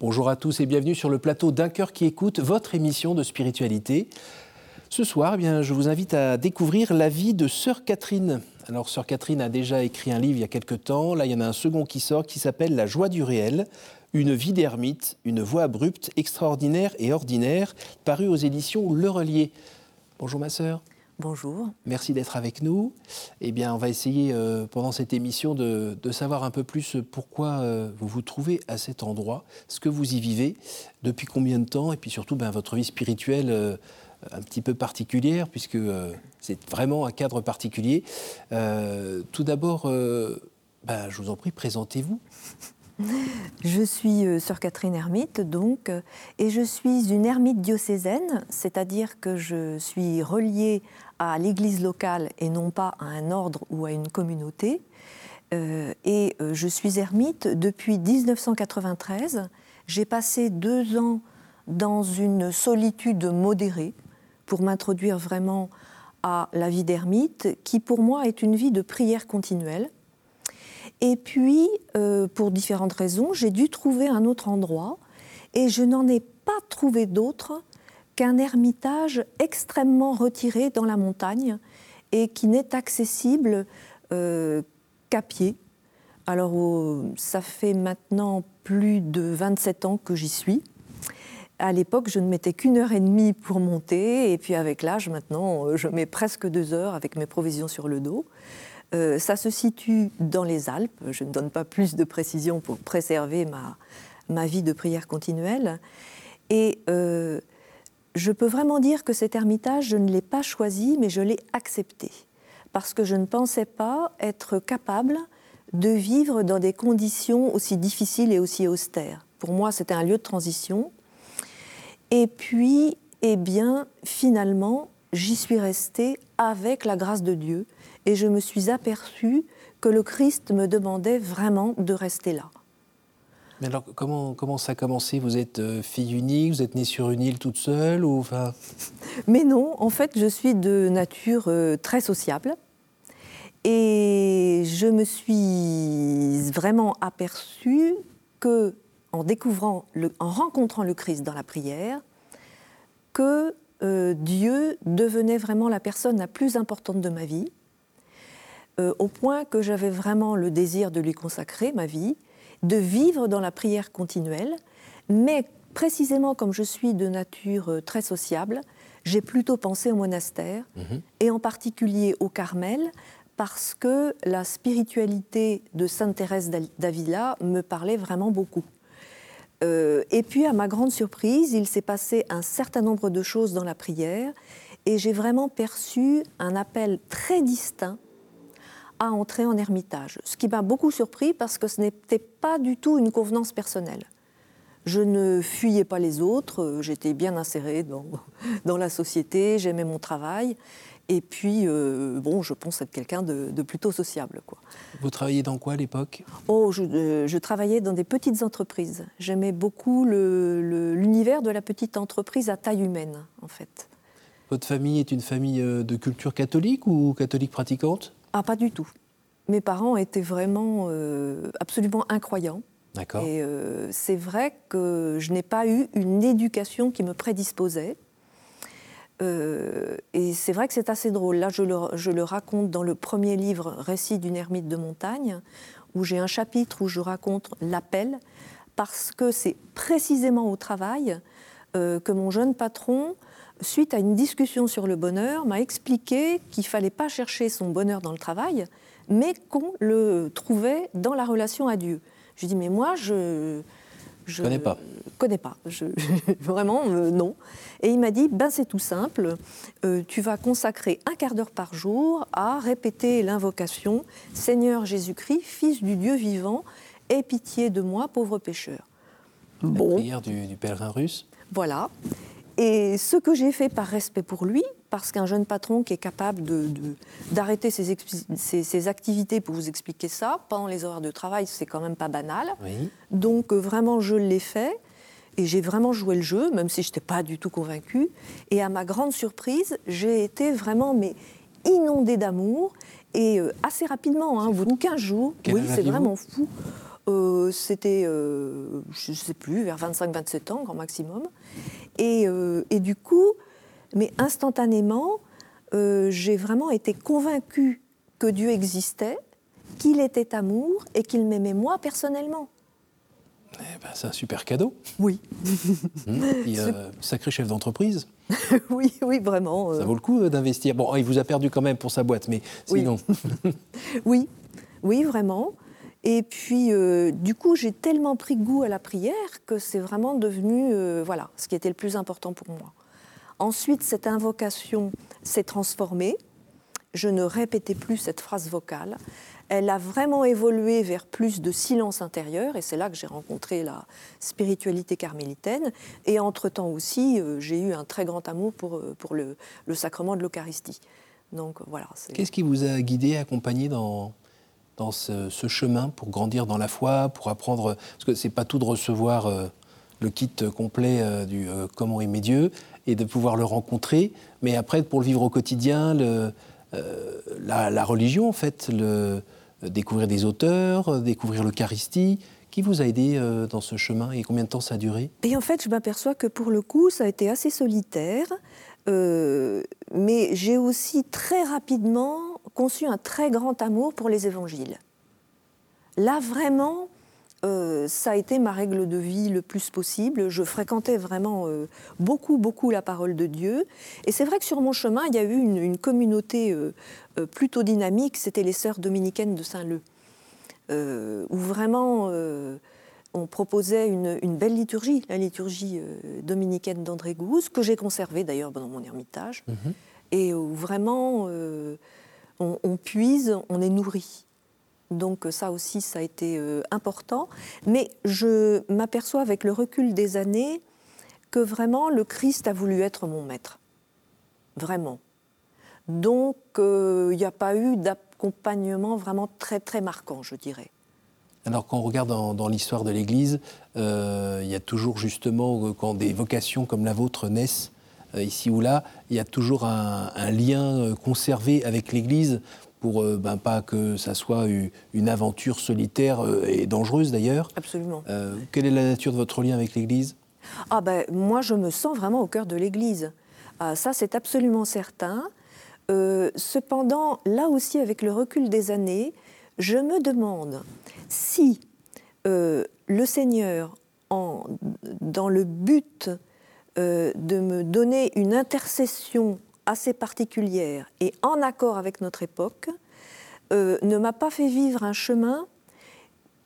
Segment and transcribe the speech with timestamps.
[0.00, 3.22] Bonjour à tous et bienvenue sur le plateau d'un cœur qui écoute votre émission de
[3.22, 4.08] spiritualité.
[4.88, 8.40] Ce soir, eh bien, je vous invite à découvrir la vie de Sœur Catherine.
[8.66, 11.14] Alors, Sœur Catherine a déjà écrit un livre il y a quelque temps.
[11.14, 13.66] Là, il y en a un second qui sort qui s'appelle La joie du réel.
[14.14, 17.74] Une vie d'ermite, une voix abrupte, extraordinaire et ordinaire,
[18.06, 19.52] paru aux éditions Le Relier.
[20.18, 20.80] Bonjour ma sœur.
[21.20, 21.68] Bonjour.
[21.84, 22.94] Merci d'être avec nous.
[23.42, 27.60] Eh bien, on va essayer euh, pendant cette émission de, savoir un peu plus pourquoi
[27.60, 30.56] euh, vous vous trouvez à cet endroit, ce que vous y vivez,
[31.02, 33.76] depuis combien de temps, et puis surtout ben, votre vie spirituelle euh,
[34.32, 35.78] un petit peu particulière, puisque
[36.40, 38.02] c'est vraiment un cadre particulier.
[38.50, 42.18] tout d'abord, ben, je vous en prie, présentez-vous.
[43.62, 46.00] Je suis euh, sœur Catherine Ermite, donc, euh,
[46.38, 50.82] et je suis une ermite diocésaine, c'est-à-dire que je suis reliée
[51.18, 54.82] à l'église locale et non pas à un ordre ou à une communauté.
[55.52, 59.48] Euh, et je suis ermite depuis 1993.
[59.86, 61.20] J'ai passé deux ans
[61.66, 63.94] dans une solitude modérée
[64.46, 65.68] pour m'introduire vraiment
[66.22, 69.90] à la vie d'ermite, qui pour moi est une vie de prière continuelle
[71.00, 74.98] et puis, euh, pour différentes raisons, j'ai dû trouver un autre endroit
[75.54, 77.62] et je n'en ai pas trouvé d'autre
[78.16, 81.58] qu'un ermitage extrêmement retiré dans la montagne
[82.12, 83.66] et qui n'est accessible
[84.12, 84.62] euh,
[85.08, 85.56] qu'à pied.
[86.26, 86.52] Alors,
[87.16, 90.62] ça fait maintenant plus de 27 ans que j'y suis.
[91.58, 95.08] À l'époque, je ne mettais qu'une heure et demie pour monter, et puis avec l'âge,
[95.08, 98.26] maintenant, je mets presque deux heures avec mes provisions sur le dos.
[98.92, 101.00] Euh, ça se situe dans les Alpes.
[101.10, 103.76] Je ne donne pas plus de précision pour préserver ma,
[104.28, 105.78] ma vie de prière continuelle.
[106.48, 107.40] Et euh,
[108.14, 111.38] je peux vraiment dire que cet ermitage, je ne l'ai pas choisi, mais je l'ai
[111.52, 112.10] accepté.
[112.72, 115.16] Parce que je ne pensais pas être capable
[115.72, 119.26] de vivre dans des conditions aussi difficiles et aussi austères.
[119.38, 120.90] Pour moi, c'était un lieu de transition.
[122.10, 127.66] Et puis, eh bien, finalement, j'y suis restée avec la grâce de Dieu
[128.06, 129.44] et je me suis aperçue
[129.80, 132.50] que le Christ me demandait vraiment de rester là.
[133.60, 135.18] Mais alors, comment, comment ça a commencé?
[135.18, 138.54] Vous êtes euh, fille unique, vous êtes née sur une île toute seule ou enfin...
[139.26, 142.54] Mais non, en fait, je suis de nature euh, très sociable.
[143.64, 147.94] Et je me suis vraiment aperçue
[148.38, 148.74] que,
[149.12, 152.00] en découvrant, le, en rencontrant le Christ dans la prière,
[153.12, 157.52] que euh, Dieu devenait vraiment la personne la plus importante de ma vie
[158.80, 162.16] euh, au point que j'avais vraiment le désir de lui consacrer ma vie,
[162.62, 164.56] de vivre dans la prière continuelle,
[165.10, 168.62] mais précisément comme je suis de nature euh, très sociable,
[169.04, 171.02] j'ai plutôt pensé au monastère, mhm.
[171.20, 172.80] et en particulier au Carmel,
[173.36, 178.64] parce que la spiritualité de Sainte Thérèse d'Avila me parlait vraiment beaucoup.
[179.62, 183.52] Euh, et puis, à ma grande surprise, il s'est passé un certain nombre de choses
[183.52, 184.32] dans la prière,
[184.86, 187.98] et j'ai vraiment perçu un appel très distinct
[189.00, 190.20] à entrer en ermitage.
[190.24, 194.04] Ce qui m'a beaucoup surpris parce que ce n'était pas du tout une convenance personnelle.
[194.86, 198.06] Je ne fuyais pas les autres, euh, j'étais bien insérée dans,
[198.64, 200.56] dans la société, j'aimais mon travail.
[201.08, 204.42] Et puis, euh, bon, je pense être quelqu'un de, plutôt sociable.
[204.46, 204.58] Quoi.
[205.00, 206.22] Vous travailliez dans quoi à l'époque?
[206.46, 209.04] Oh, euh, je, travaillais dans des petites entreprises.
[209.18, 213.88] J'aimais beaucoup l'univers de la petite entreprise à taille humaine, en fait.
[214.50, 218.12] Votre famille est une famille de culture catholique ou catholique pratiquante?
[218.32, 218.88] Ah, pas du tout.
[219.48, 222.62] Mes parents étaient vraiment euh, absolument incroyants.
[222.94, 223.22] D'accord.
[223.24, 227.96] Et euh, c'est vrai que je n'ai pas eu une éducation qui me prédisposait.
[229.22, 231.36] Euh, et c'est vrai que c'est assez drôle.
[231.36, 235.40] Là, je le, je le, raconte dans le premier livre, Récit d'une ermite de montagne,
[235.94, 238.18] où j'ai un chapitre où je raconte l'appel,
[238.76, 241.20] parce que c'est précisément au travail
[241.72, 243.14] que mon jeune patron
[243.60, 247.70] suite à une discussion sur le bonheur, m'a expliqué qu'il ne fallait pas chercher son
[247.70, 248.66] bonheur dans le travail,
[249.08, 252.00] mais qu'on le trouvait dans la relation à Dieu.
[252.36, 253.60] Je dis, mais moi, je...
[254.26, 254.78] Je connais pas.
[255.18, 255.56] connais pas.
[256.40, 257.34] vraiment, euh, non.
[257.82, 259.36] Et il m'a dit, ben c'est tout simple,
[259.84, 265.82] euh, tu vas consacrer un quart d'heure par jour à répéter l'invocation Seigneur Jésus-Christ, Fils
[265.82, 266.64] du Dieu vivant,
[267.08, 268.86] aie pitié de moi, pauvre pécheur.
[269.62, 271.26] La prière du, du pèlerin russe?
[271.52, 271.90] Voilà.
[272.62, 275.98] Et ce que j'ai fait par respect pour lui, parce qu'un jeune patron qui est
[275.98, 276.42] capable
[277.32, 281.80] d'arrêter de, ses, activités pour vous expliquer ça, pendant les horaires de travail, c'est quand
[281.80, 282.48] même pas banal.
[283.10, 284.78] Donc euh, vraiment, je l'ai fait.
[285.38, 288.10] Et j'ai vraiment joué le jeu, même si je n'étais pas du tout convaincue.
[288.50, 291.14] Et à ma grande surprise, j'ai été vraiment mais,
[291.64, 292.74] inondée d'amour.
[293.14, 296.46] Et euh, assez rapidement, hein, au bout de 15 jours, oui, c'est vraiment fou.
[297.52, 301.22] C'était, je ne sais plus, vers 25-27 ans, grand maximum.
[301.98, 302.26] Et,
[302.70, 303.32] et, du coup,
[303.94, 305.20] mais instantanément,
[305.72, 307.82] j'ai vraiment été convaincue
[308.18, 309.18] que Dieu existait,
[309.78, 312.48] qu'il était amour et qu'il m'aimait moi personnellement.
[313.58, 314.74] Eh ben, c'est un super cadeau.
[314.98, 315.18] Oui.
[316.06, 316.22] Hum,
[317.00, 318.06] sacré chef d'entreprise.
[318.70, 319.72] oui, oui, vraiment.
[319.72, 319.78] Euh.
[319.78, 320.74] Ça vaut le coup euh, d'investir.
[320.74, 322.96] Bon, il vous a perdu quand même pour sa boîte, mais sinon.
[324.04, 324.28] Oui,
[324.82, 325.52] oui, vraiment.
[326.02, 330.14] Et puis, euh, du coup, j'ai tellement pris goût à la prière que c'est vraiment
[330.14, 332.72] devenu, voilà, ce qui était le plus important pour moi.
[333.38, 334.92] Ensuite, cette invocation
[335.22, 336.16] s'est transformée.
[336.94, 338.96] Je ne répétais plus cette phrase vocale
[339.50, 343.64] elle a vraiment évolué vers plus de silence intérieur, et c'est là que j'ai rencontré
[343.64, 343.84] la
[344.20, 345.72] spiritualité carmélitaine.
[346.06, 349.36] Et entre-temps aussi, euh, j'ai eu un très grand amour pour, euh, pour le,
[349.74, 350.80] sacrement de l'Eucharistie.
[351.32, 351.88] Donc voilà.
[352.14, 354.12] Qu'est-ce qui vous a guidé, accompagné dans,
[354.80, 358.58] dans ce, chemin pour grandir dans la foi, pour apprendre Parce que c'est pas tout
[358.58, 359.46] de recevoir euh,
[360.00, 361.46] le kit complet du
[361.76, 362.50] Comment aimer Dieu
[362.86, 365.94] et de pouvoir le rencontrer, mais après pour le vivre au quotidien,
[366.72, 368.70] la, religion en fait,
[369.68, 372.18] découvrir des auteurs, euh, découvrir l'Eucharistie.
[372.50, 375.10] Qui vous a aidé euh, dans ce chemin et combien de temps ça a duré?
[375.22, 378.26] Et en fait, je m'aperçois que pour le coup, ça a été assez solitaire.
[378.88, 379.62] Euh,
[379.94, 382.18] mais j'ai aussi très rapidement
[382.54, 384.78] conçu un très grand amour pour les évangiles.
[385.96, 386.88] Là, vraiment,
[387.44, 390.28] euh, ça a été ma règle de vie le plus possible.
[390.28, 393.66] Je fréquentais vraiment euh, beaucoup, beaucoup la parole de Dieu.
[394.04, 396.72] Et c'est vrai que sur mon chemin, il y a eu une, communauté euh,
[397.34, 399.80] plutôt dynamique, c'était les sœurs dominicaines de Saint-Leu,
[400.70, 402.10] où vraiment
[403.12, 405.80] on proposait une, belle liturgie, la liturgie
[406.22, 409.72] dominicaine d'André Gouze, que j'ai conservée d'ailleurs dans mon ermitage, mhm.
[410.12, 411.28] et où vraiment
[412.40, 414.26] on puise, on est nourri.
[414.90, 417.28] Donc ça aussi, ça a été euh, important.
[417.66, 420.60] Mais je m'aperçois avec le recul des années
[421.30, 423.60] que vraiment le Christ a voulu être mon maître.
[424.56, 424.98] Vraiment.
[425.88, 430.70] Donc euh, il n'y a pas eu d'accompagnement vraiment très très marquant, je dirais.
[431.46, 433.40] Alors quand on regarde dans, l'histoire de l'Église,
[433.76, 437.72] euh, il y a toujours justement, quand des vocations comme la vôtre naissent,
[438.14, 442.40] ici ou là, il y a toujours un lien conservé avec l'Église
[442.80, 444.46] pour euh, ben, pas que ça soit
[444.92, 447.48] une aventure solitaire euh, et dangereuse d'ailleurs.
[447.56, 448.02] Absolument.
[448.08, 450.16] Euh, quelle est la nature de votre lien avec l'Église?
[450.70, 453.12] Ah ben, Moi, je me sens vraiment au cœur de l'Église.
[453.60, 455.24] Ah, ça, c'est absolument certain.
[455.88, 459.12] cependant, là aussi, avec le recul des années,
[459.58, 460.62] je me demande
[461.08, 461.60] si
[462.24, 462.66] le
[463.04, 463.74] Seigneur,
[464.08, 464.44] en,
[465.00, 466.10] dans le but
[466.80, 472.70] de me donner une intercession assez particulière et en accord avec notre époque,
[473.52, 475.46] euh, ne m'a pas fait vivre un chemin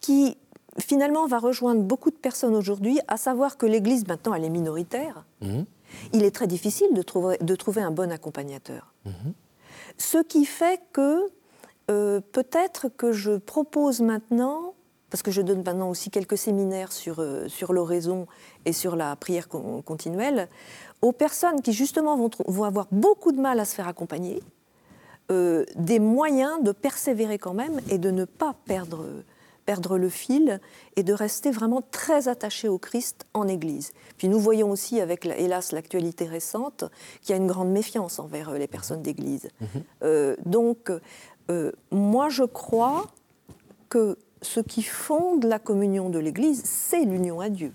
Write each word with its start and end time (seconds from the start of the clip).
qui 0.01 0.37
finalement 0.79 1.27
va 1.27 1.39
rejoindre 1.39 1.83
beaucoup 1.83 2.11
de 2.11 2.17
personnes 2.17 2.57
aujourd'hui, 2.57 2.99
à 3.09 3.17
savoir 3.17 3.57
que 3.57 3.67
l'Église 3.67 4.07
maintenant 4.07 4.35
elle 4.35 4.45
est 4.45 4.51
minoritaire. 4.51 5.25
Mhm. 5.41 5.65
Il 6.13 6.25
est 6.25 6.33
très 6.33 6.47
difficile 6.47 6.89
de 6.93 7.03
trouver, 7.03 7.39
de 7.39 7.55
trouver 7.55 7.83
un 7.83 7.91
bon 7.91 8.11
accompagnateur. 8.11 8.93
Mhm. 9.05 9.33
Ce 9.97 10.19
qui 10.19 10.45
fait 10.45 10.81
que 10.93 11.31
euh, 11.91 12.21
peut-être 12.33 12.89
que 12.89 13.13
je 13.13 13.37
propose 13.37 14.01
maintenant, 14.01 14.74
parce 15.15 15.23
que 15.23 15.31
je 15.31 15.43
donne 15.43 15.63
maintenant 15.63 15.91
aussi 15.91 16.11
quelques 16.11 16.37
séminaires 16.37 16.91
sur, 16.91 17.21
euh, 17.21 17.47
sur 17.47 17.73
l'oraison 17.73 18.27
et 18.65 18.73
sur 18.73 18.97
la 18.97 19.15
prière 19.15 19.47
continuelle, 19.49 20.49
aux 21.03 21.13
personnes 21.13 21.63
qui 21.63 21.73
justement 21.73 22.17
vont, 22.17 22.31
vont 22.49 22.65
avoir 22.65 22.89
beaucoup 22.91 23.31
de 23.31 23.41
mal 23.41 23.61
à 23.61 23.65
se 23.65 23.77
faire 23.77 23.87
accompagner, 23.87 24.43
euh, 25.31 25.65
des 25.77 26.01
moyens 26.01 26.61
de 26.65 26.73
persévérer 26.73 27.39
quand 27.39 27.55
même 27.55 27.81
et 27.89 27.99
de 27.99 28.11
ne 28.11 28.25
pas 28.25 28.57
perdre, 28.65 29.07
perdre 29.67 29.99
le 29.99 30.09
fil 30.09 30.59
et 30.97 31.05
de 31.05 31.13
rester 31.13 31.53
vraiment 31.53 31.85
très 31.93 32.27
attaché 32.27 32.67
au 32.67 32.79
Christ 32.79 33.25
en 33.35 33.47
Église. 33.47 33.93
Puis 34.19 34.27
nous 34.27 34.41
voyons 34.41 34.73
aussi, 34.73 35.01
avec 35.01 35.27
hélas 35.27 35.71
l'actualité 35.71 36.25
récente, 36.25 36.83
qu'il 37.23 37.31
y 37.31 37.39
a 37.39 37.41
une 37.41 37.47
grande 37.47 37.71
méfiance 37.71 38.19
envers 38.19 38.49
euh, 38.49 38.59
les 38.59 38.67
personnes 38.67 39.03
d'Église. 39.03 39.49
Euh, 40.03 40.35
donc, 40.45 40.91
moi 41.93 42.31
je 42.31 42.43
crois 42.43 43.05
que 43.89 44.19
ce 44.45 44.61
qui 44.61 44.83
fonde 44.83 45.45
la 45.45 45.59
communion 45.59 46.11
de 46.11 46.19
l'Église, 46.19 46.63
c'est 46.65 47.05
l'union 47.05 47.41
à 47.41 47.49
Dieu. 47.49 47.73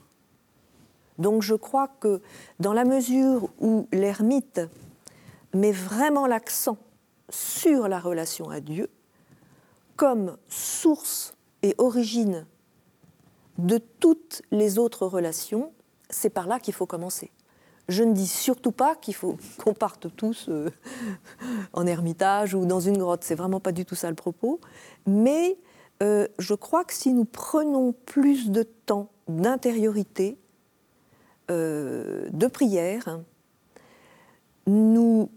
Donc 1.17 1.41
je 1.41 1.55
crois 1.55 1.87
que 1.87 2.21
dans 2.59 2.73
la 2.73 2.85
mesure 2.85 3.49
où 3.59 3.87
l'ermite 3.91 4.61
met 5.53 5.71
vraiment 5.71 6.27
l'accent 6.27 6.77
sur 7.29 7.87
la 7.87 7.99
relation 7.99 8.49
à 8.49 8.59
Dieu 8.59 8.89
comme 9.95 10.37
source 10.47 11.33
et 11.61 11.75
origine 11.77 12.45
de 13.57 13.77
toutes 13.99 14.41
les 14.51 14.79
autres 14.79 15.05
relations, 15.05 15.73
c'est 16.09 16.29
par 16.29 16.47
là 16.47 16.59
qu'il 16.59 16.73
faut 16.73 16.85
commencer. 16.85 17.31
Je 17.89 18.03
ne 18.03 18.13
dis 18.13 18.27
surtout 18.27 18.71
pas 18.71 18.95
qu'il 18.95 19.15
faut 19.15 19.35
qu'on 19.63 19.73
parte 19.73 20.07
tous 20.15 20.47
euh, 20.47 20.69
en 21.73 21.85
ermitage 21.85 22.53
ou 22.53 22.65
dans 22.65 22.79
une 22.79 22.97
grotte, 22.97 23.25
c'est 23.25 23.35
vraiment 23.35 23.59
pas 23.59 23.73
du 23.73 23.83
tout 23.83 23.95
ça 23.95 24.09
le 24.09 24.15
propos, 24.15 24.61
mais 25.05 25.57
euh, 26.01 26.27
je 26.37 26.53
crois 26.53 26.85
que 26.85 26.93
si 26.93 27.13
nous 27.13 27.25
prenons 27.25 27.93
plus 28.05 28.51
de 28.51 28.63
temps 28.63 29.09
d'intériorité, 29.27 30.37
euh, 31.51 32.27
de 32.31 32.47
prière, 32.47 33.19
nous 34.65 35.29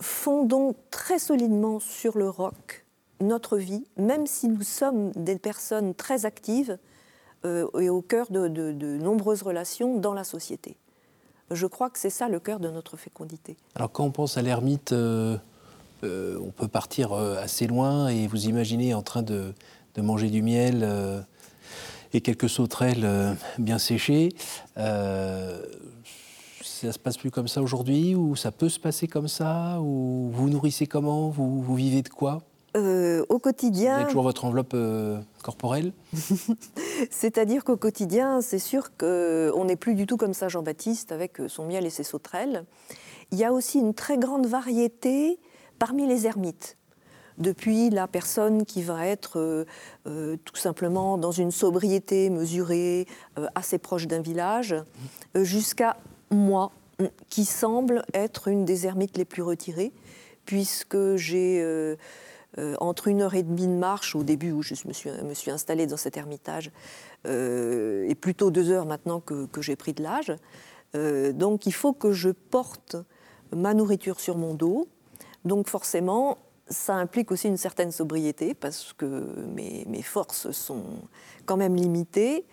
fondons 0.00 0.74
très 0.90 1.18
solidement 1.18 1.78
sur 1.78 2.18
le 2.18 2.28
roc 2.28 2.84
notre 3.20 3.58
vie, 3.58 3.84
même 3.98 4.26
si 4.26 4.48
nous 4.48 4.62
sommes 4.62 5.12
des 5.12 5.38
personnes 5.38 5.94
très 5.94 6.24
actives 6.24 6.78
euh, 7.44 7.68
et 7.78 7.90
au 7.90 8.00
cœur 8.00 8.30
de, 8.30 8.48
nombreuses 8.96 9.42
relations 9.42 9.98
dans 9.98 10.14
la 10.14 10.24
société. 10.24 10.78
Je 11.50 11.66
crois 11.66 11.90
que 11.90 11.98
c'est 11.98 12.10
ça 12.10 12.28
le 12.28 12.40
cœur 12.40 12.60
de 12.60 12.70
notre 12.70 12.96
fécondité. 12.96 13.58
Alors 13.74 13.92
quand 13.92 14.04
on 14.04 14.10
pense 14.10 14.38
à 14.38 14.42
l'ermite, 14.42 14.92
on 14.92 16.50
peut 16.56 16.68
partir 16.68 17.12
assez 17.12 17.66
loin 17.66 18.08
et 18.08 18.26
vous 18.26 18.46
imaginez 18.46 18.94
en 18.94 19.02
train 19.02 19.22
de, 19.22 19.52
de 19.94 20.02
manger 20.02 20.28
du 20.28 20.42
miel 20.42 21.26
et 22.12 22.20
quelques 22.20 22.48
sauterelles 22.48 23.04
euh, 23.04 23.34
bien 23.58 23.78
séchées. 23.78 24.30
Euh, 24.76 25.62
ça 26.62 26.92
se 26.92 26.98
passe 26.98 27.18
plus 27.18 27.30
comme 27.30 27.48
ça 27.48 27.62
aujourd'hui 27.62 28.14
ou 28.14 28.36
ça 28.36 28.50
peut 28.52 28.68
se 28.68 28.80
passer 28.80 29.06
comme 29.06 29.28
ça 29.28 29.78
ou 29.80 30.30
vous 30.32 30.48
nourrissez 30.48 30.86
comment 30.86 31.28
vous, 31.28 31.60
vous, 31.62 31.74
vivez 31.74 32.02
de 32.02 32.08
quoi? 32.08 32.42
Euh, 32.76 33.24
au 33.28 33.38
quotidien. 33.38 33.94
Vous 33.94 34.00
avez 34.00 34.06
toujours 34.06 34.22
votre 34.22 34.44
enveloppe 34.44 34.72
euh, 34.74 35.18
corporelle? 35.42 35.92
C'est-à-dire 37.10 37.64
qu'au 37.64 37.76
quotidien, 37.76 38.40
c'est 38.40 38.58
sûr 38.58 38.96
qu'on 38.96 39.64
n'est 39.64 39.76
plus 39.76 39.94
du 39.94 40.06
tout 40.06 40.16
comme 40.16 40.34
ça, 40.34 40.48
Jean-Baptiste, 40.48 41.12
avec 41.12 41.38
son 41.48 41.66
miel 41.66 41.84
et 41.84 41.90
ses 41.90 42.04
sauterelles. 42.04 42.64
Il 43.32 43.38
y 43.38 43.44
a 43.44 43.52
aussi 43.52 43.78
une 43.78 43.94
très 43.94 44.18
grande 44.18 44.46
variété 44.46 45.38
parmi 45.78 46.06
les 46.06 46.26
ermites 46.26 46.76
depuis 47.40 47.90
la 47.90 48.06
personne 48.06 48.64
qui 48.64 48.82
va 48.82 49.06
être 49.06 49.66
tout 50.04 50.56
simplement 50.56 51.18
dans 51.18 51.32
une 51.32 51.50
sobriété 51.50 52.30
mesurée, 52.30 53.06
assez 53.54 53.78
proche 53.78 54.06
d'un 54.06 54.20
village, 54.20 54.74
jusqu'à 55.34 55.96
moi, 56.30 56.70
qui 57.28 57.44
semble 57.44 58.04
être 58.14 58.48
une 58.48 58.64
des 58.64 58.86
ermites 58.86 59.16
les 59.16 59.24
plus 59.24 59.42
retirées, 59.42 59.92
puisque 60.44 61.16
j'ai, 61.16 61.60
euh, 61.60 61.96
euh, 62.58 62.74
entre 62.80 63.08
une 63.08 63.22
heure 63.22 63.34
et 63.34 63.42
demie 63.42 63.66
de 63.66 63.72
marche, 63.72 64.14
au 64.14 64.22
début 64.22 64.52
où 64.52 64.62
je 64.62 64.74
me 64.86 64.92
suis, 65.34 65.50
installée 65.50 65.86
dans 65.86 65.96
cet 65.96 66.16
ermitage, 66.16 66.70
euh, 67.26 68.08
et 68.08 68.14
plutôt 68.14 68.50
deux 68.50 68.70
heures 68.70 68.86
maintenant 68.86 69.20
que, 69.20 69.46
j'ai 69.60 69.76
pris 69.76 69.92
de 69.92 70.02
l'âge. 70.02 70.32
donc 71.34 71.66
il 71.66 71.72
faut 71.72 71.92
que 71.92 72.12
je 72.12 72.30
porte 72.30 72.96
ma 73.54 73.74
nourriture 73.74 74.20
sur 74.20 74.36
mon 74.36 74.54
dos. 74.54 74.88
Donc 75.44 75.68
forcément, 75.68 76.38
ça 76.70 76.94
implique 76.94 77.32
aussi 77.32 77.48
une 77.48 77.56
certaine 77.56 77.92
sobriété, 77.92 78.54
parce 78.54 78.92
que 78.92 79.44
mes, 79.54 79.84
mes 79.88 80.02
forces 80.02 80.50
sont 80.52 80.84
quand 81.44 81.56
même 81.56 81.74
limitées. 81.74 82.46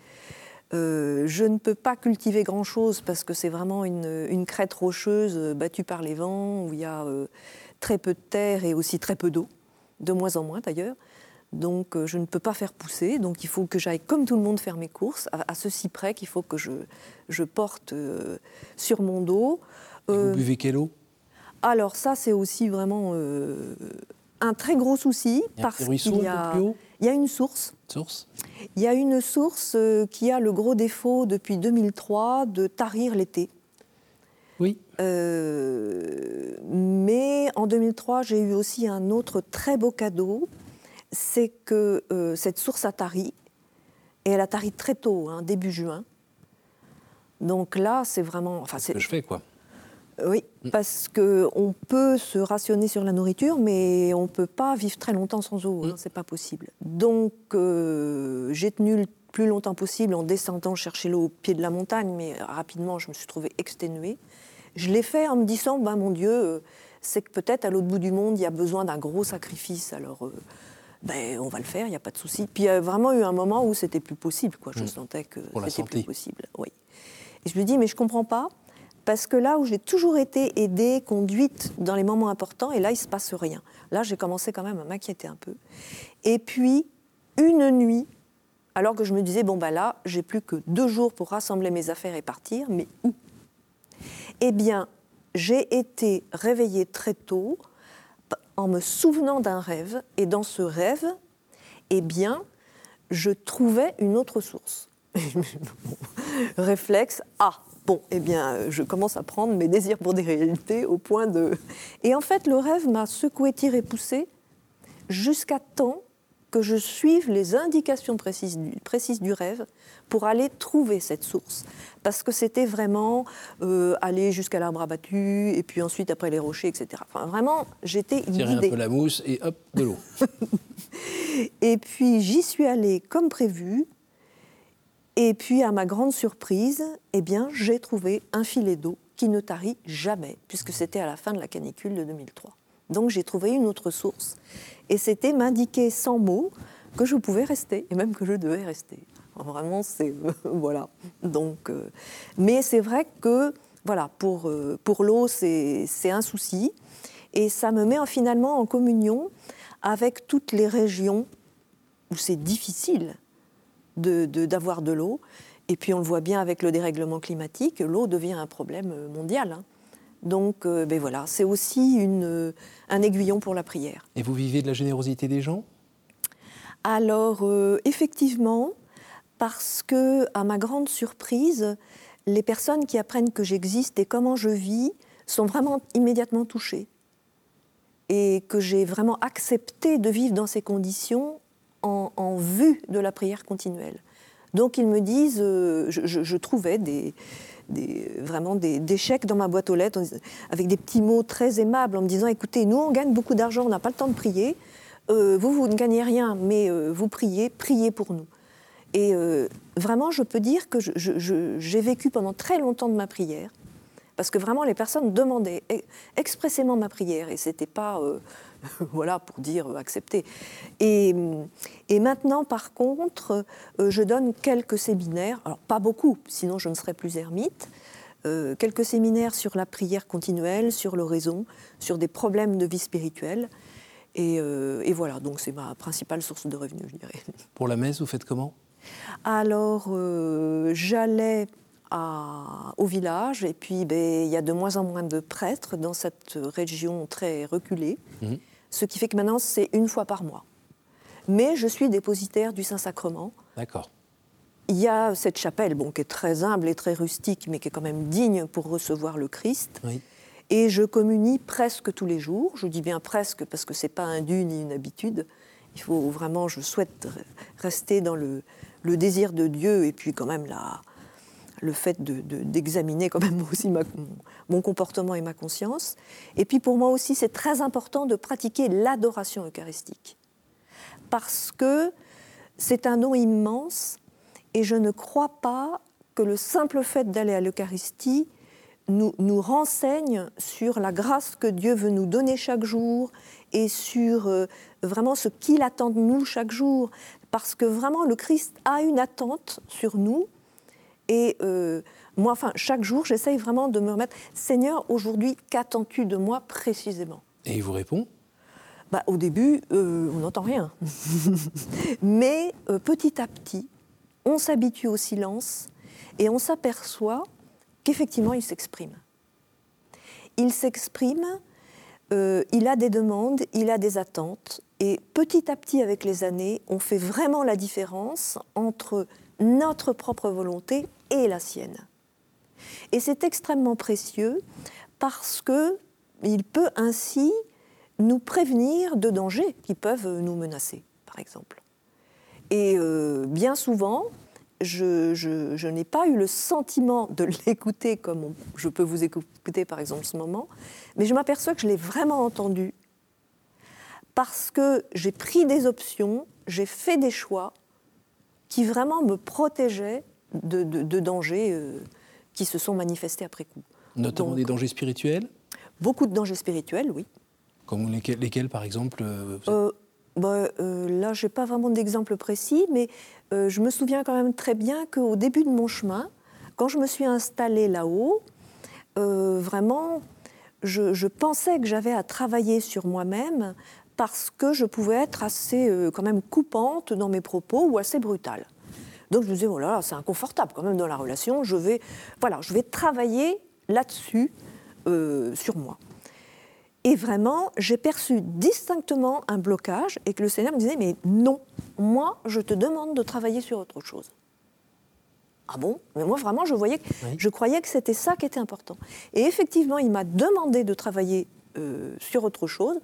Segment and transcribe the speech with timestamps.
[0.74, 5.54] Euh, je ne peux pas cultiver grand-chose parce que c'est vraiment une, crête rocheuse euh,
[5.54, 7.26] battue par les vents où il y a euh,
[7.80, 9.48] très peu de terre et aussi très peu d'eau,
[10.00, 10.94] de moins en moins d'ailleurs.
[11.54, 14.42] Donc je ne peux pas faire pousser, donc il faut que j'aille comme tout le
[14.42, 16.72] monde faire mes courses, à, ceci près qu'il faut que je,
[17.30, 17.94] je porte
[18.76, 19.58] sur mon dos.
[20.08, 20.90] vous buvez quelle eau?
[21.62, 23.14] Alors ça c'est aussi vraiment
[24.40, 26.54] un très gros souci parce qu'il y a...
[27.00, 27.74] Il y a une source.
[27.86, 28.26] Source?
[28.74, 33.14] Il y a une source euh, qui a le gros défaut depuis 2003 de tarir
[33.14, 33.48] l'été.
[34.58, 34.78] Oui.
[35.00, 40.48] Euh, mais en 2003, j'ai eu aussi un autre très beau cadeau,
[41.12, 43.32] c'est que euh, cette source a tari,
[44.24, 46.04] et elle a tari très tôt, hein, début juin.
[47.40, 48.60] Donc là, c'est vraiment.
[48.60, 49.40] Enfin, c'est ce que je fais, quoi.
[50.24, 54.96] Oui, parce qu'on peut se rationner sur la nourriture, mais on ne peut pas vivre
[54.96, 55.96] très longtemps sans eau, hein, mm.
[55.96, 56.68] c'est pas possible.
[56.80, 61.62] Donc euh, j'ai tenu le plus longtemps possible en descendant chercher l'eau au pied de
[61.62, 64.18] la montagne, mais rapidement je me suis trouvée exténuée.
[64.74, 66.62] Je l'ai fait en me disant, ben, mon Dieu,
[67.00, 69.92] c'est que peut-être à l'autre bout du monde, il y a besoin d'un gros sacrifice,
[69.92, 70.34] alors euh,
[71.02, 72.46] ben, on va le faire, il n'y a pas de souci.
[72.52, 74.72] Puis il y a vraiment eu un moment où c'était plus possible, quoi.
[74.74, 74.88] je mm.
[74.88, 76.42] sentais que c'était plus possible.
[76.56, 76.72] Oui.
[77.44, 78.48] Et je me dis, mais je ne comprends pas
[79.08, 82.90] parce que là où j'ai toujours été aidée, conduite dans les moments importants, et là,
[82.90, 83.62] il ne se passe rien.
[83.90, 85.54] Là, j'ai commencé quand même à m'inquiéter un peu.
[86.24, 86.84] Et puis,
[87.38, 88.06] une nuit,
[88.74, 91.70] alors que je me disais, bon, bah là, j'ai plus que deux jours pour rassembler
[91.70, 93.14] mes affaires et partir, mais où?
[94.42, 94.88] Eh bien,
[95.34, 97.56] j'ai été réveillée très tôt
[98.58, 101.06] en me souvenant d'un rêve, et dans ce rêve,
[101.88, 102.42] eh bien,
[103.10, 104.90] je trouvais une autre source.
[106.58, 110.98] Réflexe, ah, Bon, eh bien, je commence à prendre mes désirs pour des réalités au
[110.98, 111.52] point de...
[112.02, 114.28] Et en fait, le rêve m'a secoué, tiré, poussé,
[115.08, 116.02] jusqu'à temps
[116.50, 119.64] que je suive les indications précises du, précises du rêve
[120.10, 121.64] pour aller trouver cette source.
[122.02, 123.24] Parce que c'était vraiment
[123.62, 127.02] euh, aller jusqu'à l'arbre abattu, et puis ensuite après les rochers, etc.
[127.10, 129.96] Enfin, vraiment, j'étais Tirer un peu la mousse et hop, de l'eau.
[131.62, 133.86] et puis j'y suis allée comme prévu,
[135.20, 139.40] et puis, à ma grande surprise, eh bien, j'ai trouvé un filet d'eau qui ne
[139.40, 142.56] tarit jamais, puisque c'était à la fin de la canicule de 2003.
[142.88, 144.36] Donc, j'ai trouvé une autre source,
[144.88, 146.52] et c'était m'indiquer sans mots
[146.96, 149.00] que je pouvais rester, et même que je devais rester.
[149.34, 150.88] Vraiment, c'est voilà.
[151.24, 151.90] Donc, euh,
[152.36, 153.52] mais c'est vrai que
[153.84, 156.70] voilà, pour euh, pour l'eau, c'est un souci,
[157.34, 159.32] et ça me met finalement en communion
[159.82, 161.26] avec toutes les régions
[162.12, 163.16] où c'est difficile
[163.98, 165.20] d'avoir de, l'eau.
[165.68, 169.52] Et puis on le voit bien avec le dérèglement climatique, l'eau devient un problème mondial.
[169.52, 169.64] Hein.
[170.22, 172.52] Donc euh, ben voilà, c'est aussi une,
[172.88, 174.06] un aiguillon pour la prière.
[174.16, 175.64] Et vous vivez de la générosité des gens?
[176.84, 178.70] Alors euh, effectivement,
[179.38, 181.76] parce que à ma grande surprise,
[182.26, 184.92] les personnes qui apprennent que j'existe et comment je vis
[185.26, 186.88] sont vraiment immédiatement touchées.
[188.08, 191.40] Et que j'ai vraiment accepté de vivre dans ces conditions
[192.38, 193.98] vue de la prière continuelle.
[194.54, 197.14] Donc ils me disent, euh, je, trouvais des,
[198.18, 200.00] vraiment des, chèques dans ma boîte aux lettres
[200.50, 203.64] avec des petits mots très aimables en me disant, écoutez, nous on gagne beaucoup d'argent,
[203.66, 204.56] on n'a pas le temps de prier,
[205.10, 208.26] euh, vous, vous ne gagnez rien, mais euh, vous priez, priez pour nous.
[208.94, 209.12] Et
[209.76, 213.50] vraiment, je peux dire que j'ai vécu pendant très longtemps de ma prière,
[214.16, 215.62] parce que vraiment les personnes demandaient
[216.16, 218.00] expressément ma prière, et c'était pas
[218.92, 220.24] voilà, pour dire euh, accepter.
[220.80, 221.14] Et,
[222.00, 223.44] maintenant, par contre,
[223.80, 227.68] euh, je donne quelques séminaires, alors pas beaucoup, sinon je ne serais plus ermite,
[228.26, 231.46] euh, quelques séminaires sur la prière continuelle, sur l'oraison,
[231.78, 233.48] sur des problèmes de vie spirituelle.
[234.14, 237.22] Et, voilà, donc c'est ma principale source de revenus, je dirais.
[237.54, 238.52] Pour la messe, vous faites comment?
[239.22, 239.88] Alors,
[240.72, 241.46] j'allais
[241.90, 243.44] au village.
[243.44, 247.06] Et puis, ben, il y a de moins en moins de prêtres dans cette région
[247.06, 247.98] très reculée.
[248.22, 248.38] Mhm.
[248.70, 250.44] ce qui fait que maintenant c'est une fois par mois.
[251.26, 253.32] Mais je suis dépositaire du Saint-Sacrement.
[253.56, 253.90] D'accord.
[254.68, 257.68] Il y a cette chapelle, bon, qui est très humble et très rustique, mais qui
[257.68, 259.80] est quand même digne pour recevoir le Christ.
[260.50, 262.52] Et je communie presque tous les jours.
[262.56, 265.26] Je dis bien presque parce que c'est pas un dû ni une habitude.
[265.74, 267.08] Il faut vraiment, je souhaite
[267.58, 268.42] rester dans le,
[268.84, 270.80] désir de Dieu et puis quand même la,
[271.60, 273.70] le fait d'examiner de, quand même aussi
[274.48, 275.96] mon comportement et ma conscience.
[276.36, 280.16] Et puis pour moi aussi, c'est très important de pratiquer l'adoration eucharistique.
[281.10, 281.92] Parce que
[282.56, 283.98] c'est un don immense
[284.54, 285.80] et je ne crois pas
[286.14, 288.28] que le simple fait d'aller à l'Eucharistie
[288.88, 293.12] nous, nous, renseigne sur la grâce que Dieu veut nous donner chaque jour
[293.52, 294.46] et sur euh,
[294.82, 296.90] vraiment ce qu'il attend de nous chaque jour.
[297.30, 300.26] Parce que vraiment, le Christ a une attente sur nous.
[301.08, 301.82] Et euh,
[302.16, 307.22] moi, enfin, chaque jour, j'essaye vraiment de me remettre Seigneur, aujourd'hui, qu'attends-tu de moi précisément?
[307.44, 308.06] Et il vous répond?
[308.90, 310.72] Bah, Au début, euh, on n'entend rien.
[312.02, 312.52] Mais
[312.84, 313.68] petit à petit,
[314.24, 315.68] on s'habitue au silence
[316.18, 317.24] et on s'aperçoit
[317.84, 318.96] qu'effectivement il s'exprime.
[320.36, 321.24] Il s'exprime,
[322.12, 326.24] euh, il a des demandes, il a des attentes, et petit à petit avec les
[326.24, 329.06] années, on fait vraiment la différence entre
[329.40, 331.76] notre propre volonté et la sienne.
[332.92, 334.40] Et c'est extrêmement précieux
[334.98, 335.78] parce que
[336.22, 337.32] il peut ainsi
[337.98, 341.62] nous prévenir de dangers qui peuvent nous menacer, par exemple.
[342.50, 344.06] Et euh, bien souvent,
[344.60, 350.04] je, n'ai pas eu le sentiment de l'écouter comme je peux vous écouter par exemple
[350.04, 350.48] ce moment,
[350.96, 352.74] mais je m'aperçois que je l'ai vraiment entendu
[354.14, 357.54] parce que j'ai pris des options, j'ai fait des choix
[358.48, 361.80] qui vraiment me protégeaient de, dangers euh,
[362.32, 363.62] qui se sont manifestés après coup.
[363.96, 365.26] Notamment des dangers spirituels
[365.80, 367.06] Beaucoup de dangers spirituels, oui.
[367.66, 369.70] Comme lesquels, par exemple euh,
[370.16, 372.88] bah, euh, là, je n'ai pas vraiment d'exemple précis, mais
[373.30, 376.08] je me souviens quand même très bien qu'au début de mon chemin,
[376.56, 378.22] quand je me suis installée là-haut,
[378.96, 380.02] vraiment,
[380.64, 383.54] je, pensais que j'avais à travailler sur moi-même
[383.96, 388.46] parce que je pouvais être assez quand même coupante dans mes propos ou assez brutale.
[389.10, 391.56] Donc je me disais, oh là là, c'est inconfortable quand même dans la relation, je
[391.56, 391.80] vais,
[392.20, 394.32] voilà, je vais travailler là-dessus
[395.34, 395.76] sur moi.
[396.84, 401.40] Et vraiment, j'ai perçu distinctement un blocage et que le Seigneur me disait, mais non,
[401.76, 404.10] moi, je te demande de travailler sur autre chose.
[405.48, 405.80] Ah bon?
[405.96, 406.80] Mais moi, vraiment, je, voyais,
[407.16, 408.76] je croyais que c'était ça qui était important.
[409.12, 412.78] Et effectivement, il m'a demandé de travailler euh, sur autre chose,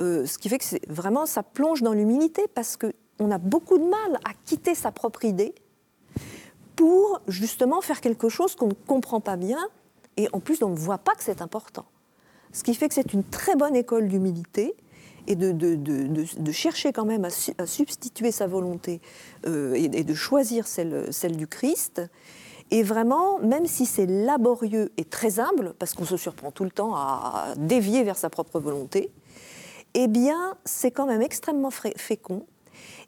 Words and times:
euh, 0.00 0.24
ce 0.24 0.38
qui 0.38 0.48
fait 0.48 0.58
que 0.58 0.64
vraiment, 0.92 1.26
ça 1.26 1.42
plonge 1.42 1.82
dans 1.82 1.92
l'humilité 1.92 2.46
parce 2.54 2.76
qu'on 3.18 3.30
a 3.30 3.38
beaucoup 3.38 3.78
de 3.78 3.84
mal 3.84 4.18
à 4.24 4.32
quitter 4.44 4.74
sa 4.74 4.92
propre 4.92 5.24
idée 5.24 5.54
pour 6.76 7.20
justement 7.26 7.80
faire 7.80 8.00
quelque 8.00 8.28
chose 8.28 8.54
qu'on 8.54 8.68
ne 8.68 8.74
comprend 8.86 9.20
pas 9.20 9.36
bien 9.36 9.58
et 10.16 10.28
en 10.32 10.40
plus 10.40 10.62
on 10.62 10.70
ne 10.70 10.76
voit 10.76 10.98
pas 10.98 11.14
que 11.14 11.22
c'est 11.22 11.42
important. 11.42 11.86
Ce 12.52 12.62
qui 12.62 12.74
fait 12.74 12.88
que 12.88 12.94
c'est 12.94 13.12
une 13.12 13.24
très 13.24 13.56
bonne 13.56 13.76
école 13.76 14.08
d'humilité 14.08 14.74
et 15.26 15.36
de, 15.36 16.52
chercher 16.52 16.92
quand 16.92 17.04
même 17.04 17.26
à, 17.26 17.66
substituer 17.66 18.32
sa 18.32 18.46
volonté 18.46 19.02
euh, 19.46 19.74
et, 19.74 19.88
de 19.88 20.14
choisir 20.14 20.66
celle, 20.66 21.12
celle 21.12 21.36
du 21.36 21.46
Christ. 21.46 22.00
Et 22.70 22.82
vraiment, 22.82 23.38
même 23.38 23.66
si 23.66 23.84
c'est 23.84 24.06
laborieux 24.06 24.90
et 24.96 25.04
très 25.04 25.38
humble, 25.38 25.74
parce 25.78 25.94
qu'on 25.94 26.04
se 26.04 26.16
surprend 26.16 26.50
tout 26.50 26.64
le 26.64 26.70
temps 26.70 26.94
à 26.94 27.54
dévier 27.56 28.04
vers 28.04 28.16
sa 28.16 28.30
propre 28.30 28.58
volonté, 28.58 29.10
eh 29.94 30.08
bien, 30.08 30.56
c'est 30.64 30.90
quand 30.90 31.06
même 31.06 31.22
extrêmement 31.22 31.70
fécond. 31.70 32.46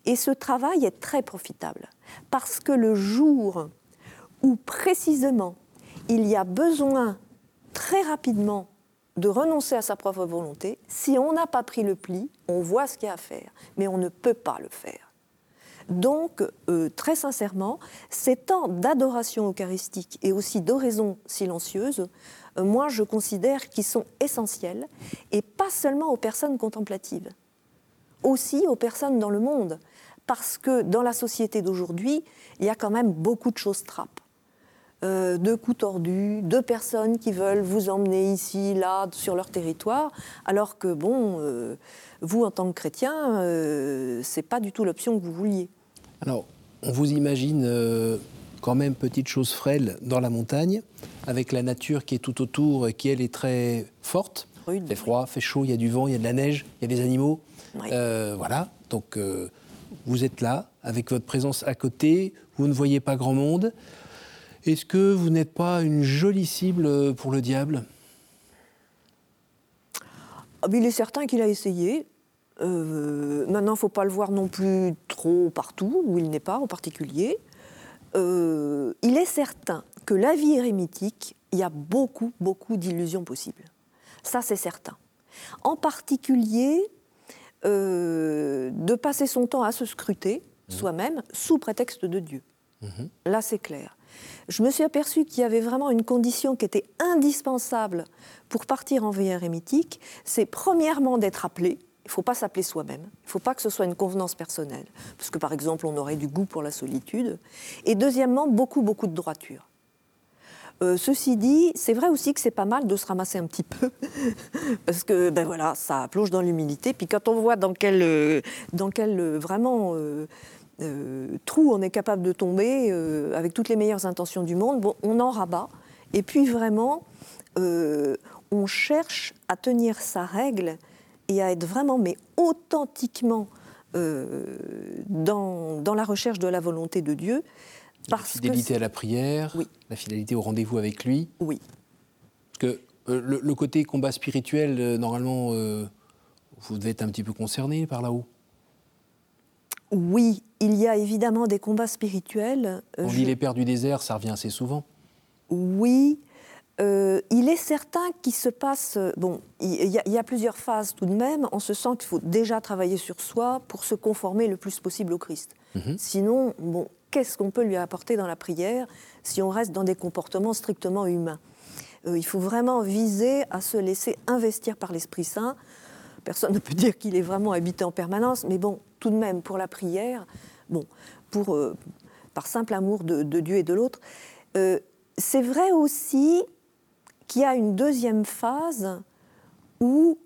Et 0.06 0.16
ce 0.16 0.30
travail 0.30 0.84
est 0.84 1.00
très 1.00 1.22
profitable. 1.22 1.88
Parce 2.30 2.60
que 2.60 2.72
le 2.72 2.94
jour 2.94 3.68
où 4.42 4.56
précisément 4.56 5.56
il 6.08 6.26
y 6.26 6.34
a 6.34 6.44
besoin 6.44 7.18
très 7.72 8.02
rapidement 8.02 8.66
de 9.16 9.28
renoncer 9.28 9.76
à 9.76 9.82
sa 9.82 9.96
propre 9.96 10.24
volonté. 10.24 10.78
Si 10.88 11.18
on 11.18 11.32
n'a 11.32 11.46
pas 11.46 11.62
pris 11.62 11.82
le 11.82 11.94
pli, 11.94 12.30
on 12.48 12.60
voit 12.60 12.86
ce 12.86 12.96
qu'il 12.98 13.06
y 13.06 13.10
a 13.10 13.14
à 13.14 13.18
faire, 13.18 13.50
mais 13.76 13.86
on 13.86 13.98
ne 13.98 14.08
peut 14.08 14.34
pas 14.34 14.58
le 14.60 14.68
faire. 14.68 15.12
Donc, 15.88 16.42
euh, 16.68 16.88
très 16.88 17.16
sincèrement, 17.16 17.78
ces 18.10 18.36
temps 18.36 18.68
d'adoration 18.68 19.50
eucharistique 19.50 20.18
et 20.22 20.32
aussi 20.32 20.60
d'oraison 20.60 21.18
silencieuse, 21.26 22.08
euh, 22.58 22.64
moi 22.64 22.88
je 22.88 23.02
considère 23.02 23.68
qu'ils 23.68 23.84
sont 23.84 24.04
essentiels, 24.20 24.86
et 25.32 25.42
pas 25.42 25.70
seulement 25.70 26.08
aux 26.10 26.16
personnes 26.16 26.58
contemplatives, 26.58 27.28
aussi 28.22 28.66
aux 28.68 28.76
personnes 28.76 29.18
dans 29.18 29.30
le 29.30 29.40
monde, 29.40 29.80
parce 30.30 30.58
que 30.58 30.82
dans 30.82 31.02
la 31.02 31.12
société 31.12 31.60
d'aujourd'hui, 31.60 32.22
il 32.60 32.66
y 32.66 32.68
a 32.68 32.76
quand 32.76 32.90
même 32.90 33.10
beaucoup 33.10 33.50
de 33.50 33.58
choses 33.58 33.82
trappes. 33.82 34.20
Euh, 35.02 35.38
de 35.38 35.56
coups 35.56 35.78
tordus, 35.78 36.40
de 36.42 36.60
personnes 36.60 37.18
qui 37.18 37.32
veulent 37.32 37.62
vous 37.62 37.90
emmener 37.90 38.32
ici, 38.32 38.74
là, 38.74 39.08
sur 39.10 39.34
leur 39.34 39.50
territoire, 39.50 40.12
alors 40.44 40.78
que, 40.78 40.94
bon, 40.94 41.38
euh, 41.40 41.74
vous, 42.20 42.44
en 42.44 42.52
tant 42.52 42.68
que 42.68 42.74
chrétien, 42.74 43.40
euh, 43.40 44.20
c'est 44.22 44.42
pas 44.42 44.60
du 44.60 44.70
tout 44.70 44.84
l'option 44.84 45.18
que 45.18 45.24
vous 45.24 45.32
vouliez. 45.32 45.68
Alors, 46.20 46.44
on 46.84 46.92
vous 46.92 47.10
imagine 47.10 47.68
quand 48.60 48.76
même 48.76 48.94
petite 48.94 49.26
chose 49.26 49.52
frêle 49.52 49.98
dans 50.00 50.20
la 50.20 50.30
montagne, 50.30 50.82
avec 51.26 51.50
la 51.50 51.64
nature 51.64 52.04
qui 52.04 52.14
est 52.14 52.18
tout 52.20 52.40
autour 52.40 52.86
et 52.86 52.94
qui, 52.94 53.08
elle, 53.08 53.20
est 53.20 53.34
très 53.34 53.86
forte. 54.00 54.46
Il 54.72 54.86
fait 54.86 54.94
froid, 54.94 55.26
fait 55.26 55.40
chaud, 55.40 55.64
il 55.64 55.70
y 55.72 55.74
a 55.74 55.76
du 55.76 55.88
vent, 55.88 56.06
il 56.06 56.12
y 56.12 56.14
a 56.14 56.18
de 56.18 56.22
la 56.22 56.34
neige, 56.34 56.66
il 56.80 56.88
y 56.88 56.92
a 56.92 56.96
des 56.96 57.02
animaux. 57.02 57.40
voilà, 57.74 58.68
donc 58.90 59.18
vous 60.06 60.24
êtes 60.24 60.40
là, 60.40 60.70
avec 60.82 61.10
votre 61.10 61.24
présence 61.24 61.62
à 61.64 61.74
côté, 61.74 62.32
vous 62.56 62.66
ne 62.66 62.72
voyez 62.72 63.00
pas 63.00 63.16
grand 63.16 63.34
monde. 63.34 63.72
Est-ce 64.64 64.84
que 64.84 65.12
vous 65.12 65.30
n'êtes 65.30 65.54
pas 65.54 65.82
une 65.82 66.02
jolie 66.02 66.46
cible 66.46 67.14
pour 67.14 67.32
le 67.32 67.40
diable? 67.40 67.84
Ah, 70.62 70.68
Il 70.72 70.84
est 70.84 70.90
certain 70.90 71.26
qu'il 71.26 71.40
a 71.40 71.48
essayé. 71.48 72.06
Euh, 72.60 73.46
maintenant, 73.46 73.72
il 73.72 73.76
ne 73.76 73.78
faut 73.78 73.88
pas 73.88 74.04
le 74.04 74.10
voir 74.10 74.30
non 74.30 74.48
plus 74.48 74.94
trop 75.08 75.50
partout, 75.50 76.02
où 76.04 76.18
il 76.18 76.28
n'est 76.28 76.40
pas 76.40 76.58
en 76.58 76.66
particulier. 76.66 77.38
Euh, 78.16 78.92
il 79.02 79.16
est 79.16 79.24
certain 79.24 79.84
que 80.04 80.14
la 80.14 80.34
vie 80.34 80.52
érémitique, 80.52 81.36
il 81.52 81.58
y 81.58 81.62
a 81.62 81.70
beaucoup, 81.70 82.32
beaucoup 82.40 82.76
d'illusions 82.76 83.24
possibles. 83.24 83.64
Ça, 84.22 84.42
c'est 84.42 84.56
certain. 84.56 84.96
En 85.64 85.76
particulier, 85.76 86.82
euh, 87.64 88.70
de 88.72 88.94
passer 88.94 89.26
son 89.26 89.46
temps 89.46 89.62
à 89.62 89.72
se 89.72 89.84
scruter 89.84 90.42
mmh. 90.68 90.72
soi-même 90.72 91.22
sous 91.32 91.58
prétexte 91.58 92.04
de 92.04 92.18
Dieu. 92.18 92.42
Mmh. 92.82 92.88
Là, 93.26 93.42
c'est 93.42 93.58
clair 93.58 93.96
je 94.48 94.62
me 94.62 94.70
suis 94.70 94.82
aperçue 94.82 95.24
qu'il 95.24 95.40
y 95.40 95.44
avait 95.44 95.60
vraiment 95.60 95.90
une 95.90 96.04
condition 96.04 96.56
qui 96.56 96.64
était 96.64 96.84
indispensable 96.98 98.04
pour 98.48 98.66
partir 98.66 99.04
en 99.04 99.10
veille 99.10 99.28
érémitique, 99.28 100.00
c'est 100.24 100.46
premièrement 100.46 101.18
d'être 101.18 101.44
appelé, 101.44 101.78
Il 102.04 102.08
ne 102.08 102.10
faut 102.10 102.22
pas 102.22 102.34
s'appeler 102.34 102.62
soi-même. 102.62 103.02
Il 103.02 103.26
ne 103.26 103.30
faut 103.30 103.38
pas 103.38 103.54
que 103.54 103.62
ce 103.62 103.70
soit 103.70 103.84
une 103.84 103.94
convenance 103.94 104.34
personnelle. 104.34 104.86
Parce 105.16 105.30
que, 105.30 105.38
par 105.38 105.52
exemple, 105.52 105.86
on 105.86 105.96
aurait 105.96 106.16
du 106.16 106.26
goût 106.26 106.46
pour 106.46 106.62
la 106.62 106.72
solitude. 106.72 107.38
Et 107.84 107.94
deuxièmement, 107.94 108.48
beaucoup, 108.48 108.82
beaucoup 108.82 109.06
de 109.06 109.14
droiture. 109.14 109.69
Euh, 110.82 110.96
ceci 110.96 111.36
dit, 111.36 111.72
c'est 111.74 111.92
vrai 111.92 112.08
aussi 112.08 112.32
que 112.32 112.40
c'est 112.40 112.50
pas 112.50 112.64
mal 112.64 112.86
de 112.86 112.96
se 112.96 113.04
ramasser 113.04 113.36
un 113.36 113.46
petit 113.46 113.62
peu, 113.62 113.90
parce 114.86 115.04
que 115.04 115.28
ben 115.28 115.44
voilà, 115.44 115.74
ça 115.74 116.08
plonge 116.10 116.30
dans 116.30 116.40
l'humilité. 116.40 116.94
Puis 116.94 117.06
quand 117.06 117.28
on 117.28 117.38
voit 117.38 117.56
dans 117.56 117.74
quel, 117.74 118.00
euh, 118.00 118.40
dans 118.72 118.88
quel 118.88 119.20
euh, 119.20 119.38
vraiment 119.38 119.94
trou 121.44 121.74
on 121.74 121.82
est 121.82 121.90
capable 121.90 122.22
de 122.22 122.32
tomber, 122.32 122.90
avec 123.34 123.52
toutes 123.52 123.68
les 123.68 123.76
meilleures 123.76 124.06
intentions 124.06 124.44
du 124.44 124.56
monde, 124.56 124.80
bon, 124.80 124.94
on 125.02 125.20
en 125.20 125.30
rabat. 125.30 125.68
Et 126.14 126.22
puis 126.22 126.46
vraiment, 126.46 127.02
on 127.56 128.64
cherche 128.64 129.34
à 129.48 129.56
tenir 129.56 130.00
sa 130.00 130.24
règle 130.24 130.78
et 131.28 131.42
à 131.42 131.52
être 131.52 131.66
vraiment, 131.66 131.98
mais 131.98 132.16
authentiquement 132.38 133.46
dans, 133.92 135.82
dans 135.82 135.94
la 135.94 136.04
recherche 136.04 136.38
de 136.38 136.48
la 136.48 136.60
volonté 136.60 137.02
de 137.02 137.12
Dieu 137.12 137.42
la 138.08 138.18
fidélité 138.18 138.74
à 138.76 138.78
la 138.78 138.88
prière, 138.88 139.56
la 139.88 139.96
fidélité 139.96 140.34
au 140.34 140.40
rendez-vous 140.40 140.78
avec 140.78 141.04
lui. 141.04 141.28
Oui. 141.40 141.60
Parce 142.52 142.74
que 142.74 142.80
euh, 143.08 143.40
le, 143.42 143.54
côté 143.54 143.84
combat 143.84 144.12
spirituel, 144.12 144.76
euh, 144.78 144.98
normalement, 144.98 145.50
euh, 145.52 145.86
vous 146.60 146.78
devez 146.78 146.90
être 146.90 147.02
un 147.02 147.08
petit 147.08 147.24
peu 147.24 147.32
concerné 147.32 147.86
par 147.86 148.02
là-haut. 148.02 148.24
Oui, 149.90 150.42
il 150.60 150.74
y 150.74 150.86
a 150.86 150.96
évidemment 150.96 151.46
des 151.46 151.58
combats 151.58 151.88
spirituels. 151.88 152.82
On 152.98 153.08
dit 153.08 153.24
les 153.24 153.36
pères 153.36 153.54
du 153.54 153.64
désert, 153.64 154.02
ça 154.02 154.14
revient 154.14 154.30
assez 154.30 154.50
souvent. 154.50 154.84
Oui, 155.48 156.20
il 156.78 157.48
est 157.48 157.56
certain 157.56 158.12
qu'il 158.22 158.32
se 158.32 158.48
passe. 158.48 158.96
Bon, 159.16 159.40
il 159.60 159.88
y, 159.88 160.18
a, 160.18 160.22
plusieurs 160.22 160.56
phases 160.56 160.94
tout 160.94 161.06
de 161.06 161.12
même, 161.12 161.46
en 161.52 161.58
ce 161.58 161.74
sens 161.74 161.96
qu'il 161.98 162.06
faut 162.06 162.20
déjà 162.20 162.60
travailler 162.60 162.96
sur 162.96 163.20
soi 163.20 163.60
pour 163.66 163.84
se 163.84 163.94
conformer 163.96 164.46
le 164.46 164.56
plus 164.56 164.78
possible 164.80 165.12
au 165.12 165.18
Christ. 165.18 165.54
Mhm. 165.74 165.96
Sinon, 165.98 166.54
bon, 166.58 166.88
qu'est-ce 167.10 167.36
qu'on 167.36 167.50
peut 167.50 167.64
lui 167.64 167.76
apporter 167.76 168.16
dans 168.16 168.26
la 168.26 168.36
prière 168.36 168.86
si 169.22 169.42
on 169.42 169.48
reste 169.48 169.72
dans 169.72 169.84
des 169.84 169.94
comportements 169.94 170.52
strictement 170.52 171.06
humains 171.06 171.40
euh, 172.06 172.16
Il 172.16 172.22
faut 172.22 172.38
vraiment 172.38 172.80
viser 172.80 173.44
à 173.50 173.60
se 173.60 173.76
laisser 173.76 174.16
investir 174.26 174.76
par 174.76 174.92
l'Esprit 174.92 175.24
Saint. 175.24 175.56
Personne 176.24 176.52
ne 176.54 176.58
peut 176.58 176.74
dire 176.74 176.96
qu'il 176.96 177.16
est 177.16 177.22
vraiment 177.22 177.52
habité 177.52 177.84
en 177.84 177.92
permanence, 177.92 178.44
mais 178.44 178.58
bon, 178.58 178.80
tout 178.98 179.10
de 179.10 179.16
même, 179.16 179.42
pour 179.42 179.58
la 179.58 179.68
prière, 179.68 180.26
bon, 180.68 180.84
euh, 181.36 181.74
par 182.34 182.46
simple 182.46 182.74
amour 182.74 183.04
de, 183.04 183.22
Dieu 183.40 183.56
et 183.56 183.62
de 183.62 183.74
l'autre, 183.74 184.00
euh, 184.56 184.78
c'est 185.18 185.42
vrai 185.42 185.72
aussi 185.72 186.42
qu'il 187.26 187.42
y 187.42 187.44
a 187.44 187.54
une 187.54 187.76
deuxième 187.76 188.24
phase 188.24 189.00
où 189.80 190.18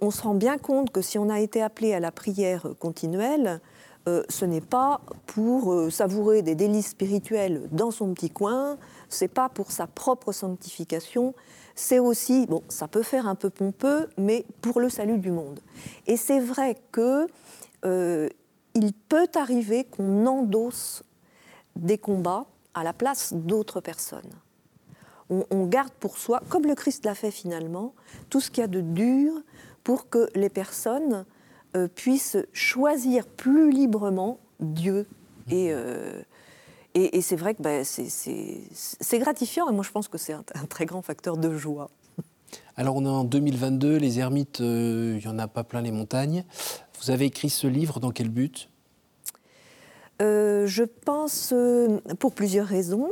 on 0.00 0.10
se 0.10 0.22
rend 0.22 0.34
bien 0.34 0.58
compte 0.58 0.90
que 0.90 1.00
si 1.00 1.18
on 1.18 1.28
a 1.28 1.40
été 1.40 1.60
appelé 1.60 1.92
à 1.92 1.98
la 1.98 2.12
prière 2.12 2.68
continuelle, 2.78 3.60
euh, 4.08 4.24
ce 4.28 4.44
n'est 4.44 4.60
pas 4.60 5.00
pour 5.26 5.72
euh, 5.72 5.88
savourer 5.88 6.42
des 6.42 6.56
délices 6.56 6.88
spirituels 6.88 7.68
dans 7.70 7.92
son 7.92 8.14
petit 8.14 8.30
coin, 8.30 8.76
c'est 9.08 9.28
pas 9.28 9.48
pour 9.48 9.70
sa 9.70 9.86
propre 9.86 10.32
sanctification, 10.32 11.34
c'est 11.76 12.00
aussi, 12.00 12.46
bon, 12.46 12.62
ça 12.68 12.88
peut 12.88 13.04
faire 13.04 13.28
un 13.28 13.36
peu 13.36 13.48
pompeux, 13.48 14.08
mais 14.18 14.44
pour 14.60 14.80
le 14.80 14.88
salut 14.88 15.18
du 15.18 15.30
monde. 15.30 15.60
Et 16.08 16.16
c'est 16.16 16.40
vrai 16.40 16.76
que 16.90 17.28
euh, 17.84 18.28
il 18.74 18.92
peut 18.92 19.28
arriver 19.36 19.84
qu'on 19.84 20.26
endosse 20.26 21.04
des 21.76 21.96
combats 21.96 22.46
à 22.74 22.82
la 22.82 22.92
place 22.92 23.32
d'autres 23.32 23.80
personnes. 23.80 24.32
On, 25.30 25.44
on, 25.52 25.66
garde 25.66 25.92
pour 25.92 26.18
soi, 26.18 26.42
comme 26.48 26.66
le 26.66 26.74
Christ 26.74 27.04
l'a 27.04 27.14
fait 27.14 27.30
finalement, 27.30 27.94
tout 28.30 28.40
ce 28.40 28.50
qu'il 28.50 28.62
y 28.62 28.64
a 28.64 28.68
de 28.68 28.80
dur 28.80 29.32
pour 29.84 30.08
que 30.08 30.28
les 30.34 30.50
personnes 30.50 31.24
euh, 31.74 31.88
puissent 31.88 32.36
choisir 32.52 33.26
plus 33.26 33.70
librement 33.70 34.38
Dieu. 34.60 35.06
Et, 35.50 35.68
euh, 35.70 36.20
et, 36.92 37.22
c'est 37.22 37.36
vrai 37.36 37.54
que 37.54 37.62
ben, 37.62 37.82
c'est 37.82 39.18
gratifiant 39.18 39.70
et 39.70 39.72
moi 39.72 39.82
je 39.82 39.90
pense 39.90 40.06
que 40.06 40.18
c'est 40.18 40.34
un, 40.34 40.42
très 40.68 40.84
grand 40.84 41.00
facteur 41.00 41.38
de 41.38 41.56
joie. 41.56 41.90
Alors 42.76 42.96
on 42.96 43.04
est 43.06 43.08
en 43.08 43.24
2022, 43.24 43.96
les 43.96 44.18
ermites, 44.18 44.60
euh, 44.60 45.18
il 45.18 45.26
n'y 45.26 45.34
en 45.34 45.38
a 45.38 45.48
pas 45.48 45.64
plein 45.64 45.80
les 45.80 45.92
montagnes. 45.92 46.44
Vous 47.00 47.10
avez 47.10 47.24
écrit 47.24 47.48
ce 47.48 47.66
livre 47.66 48.00
dans 48.00 48.10
quel 48.10 48.28
but? 48.28 48.68
Je 50.20 50.84
pense 50.84 51.52
pour 52.20 52.32
plusieurs 52.32 52.68
raisons. 52.68 53.10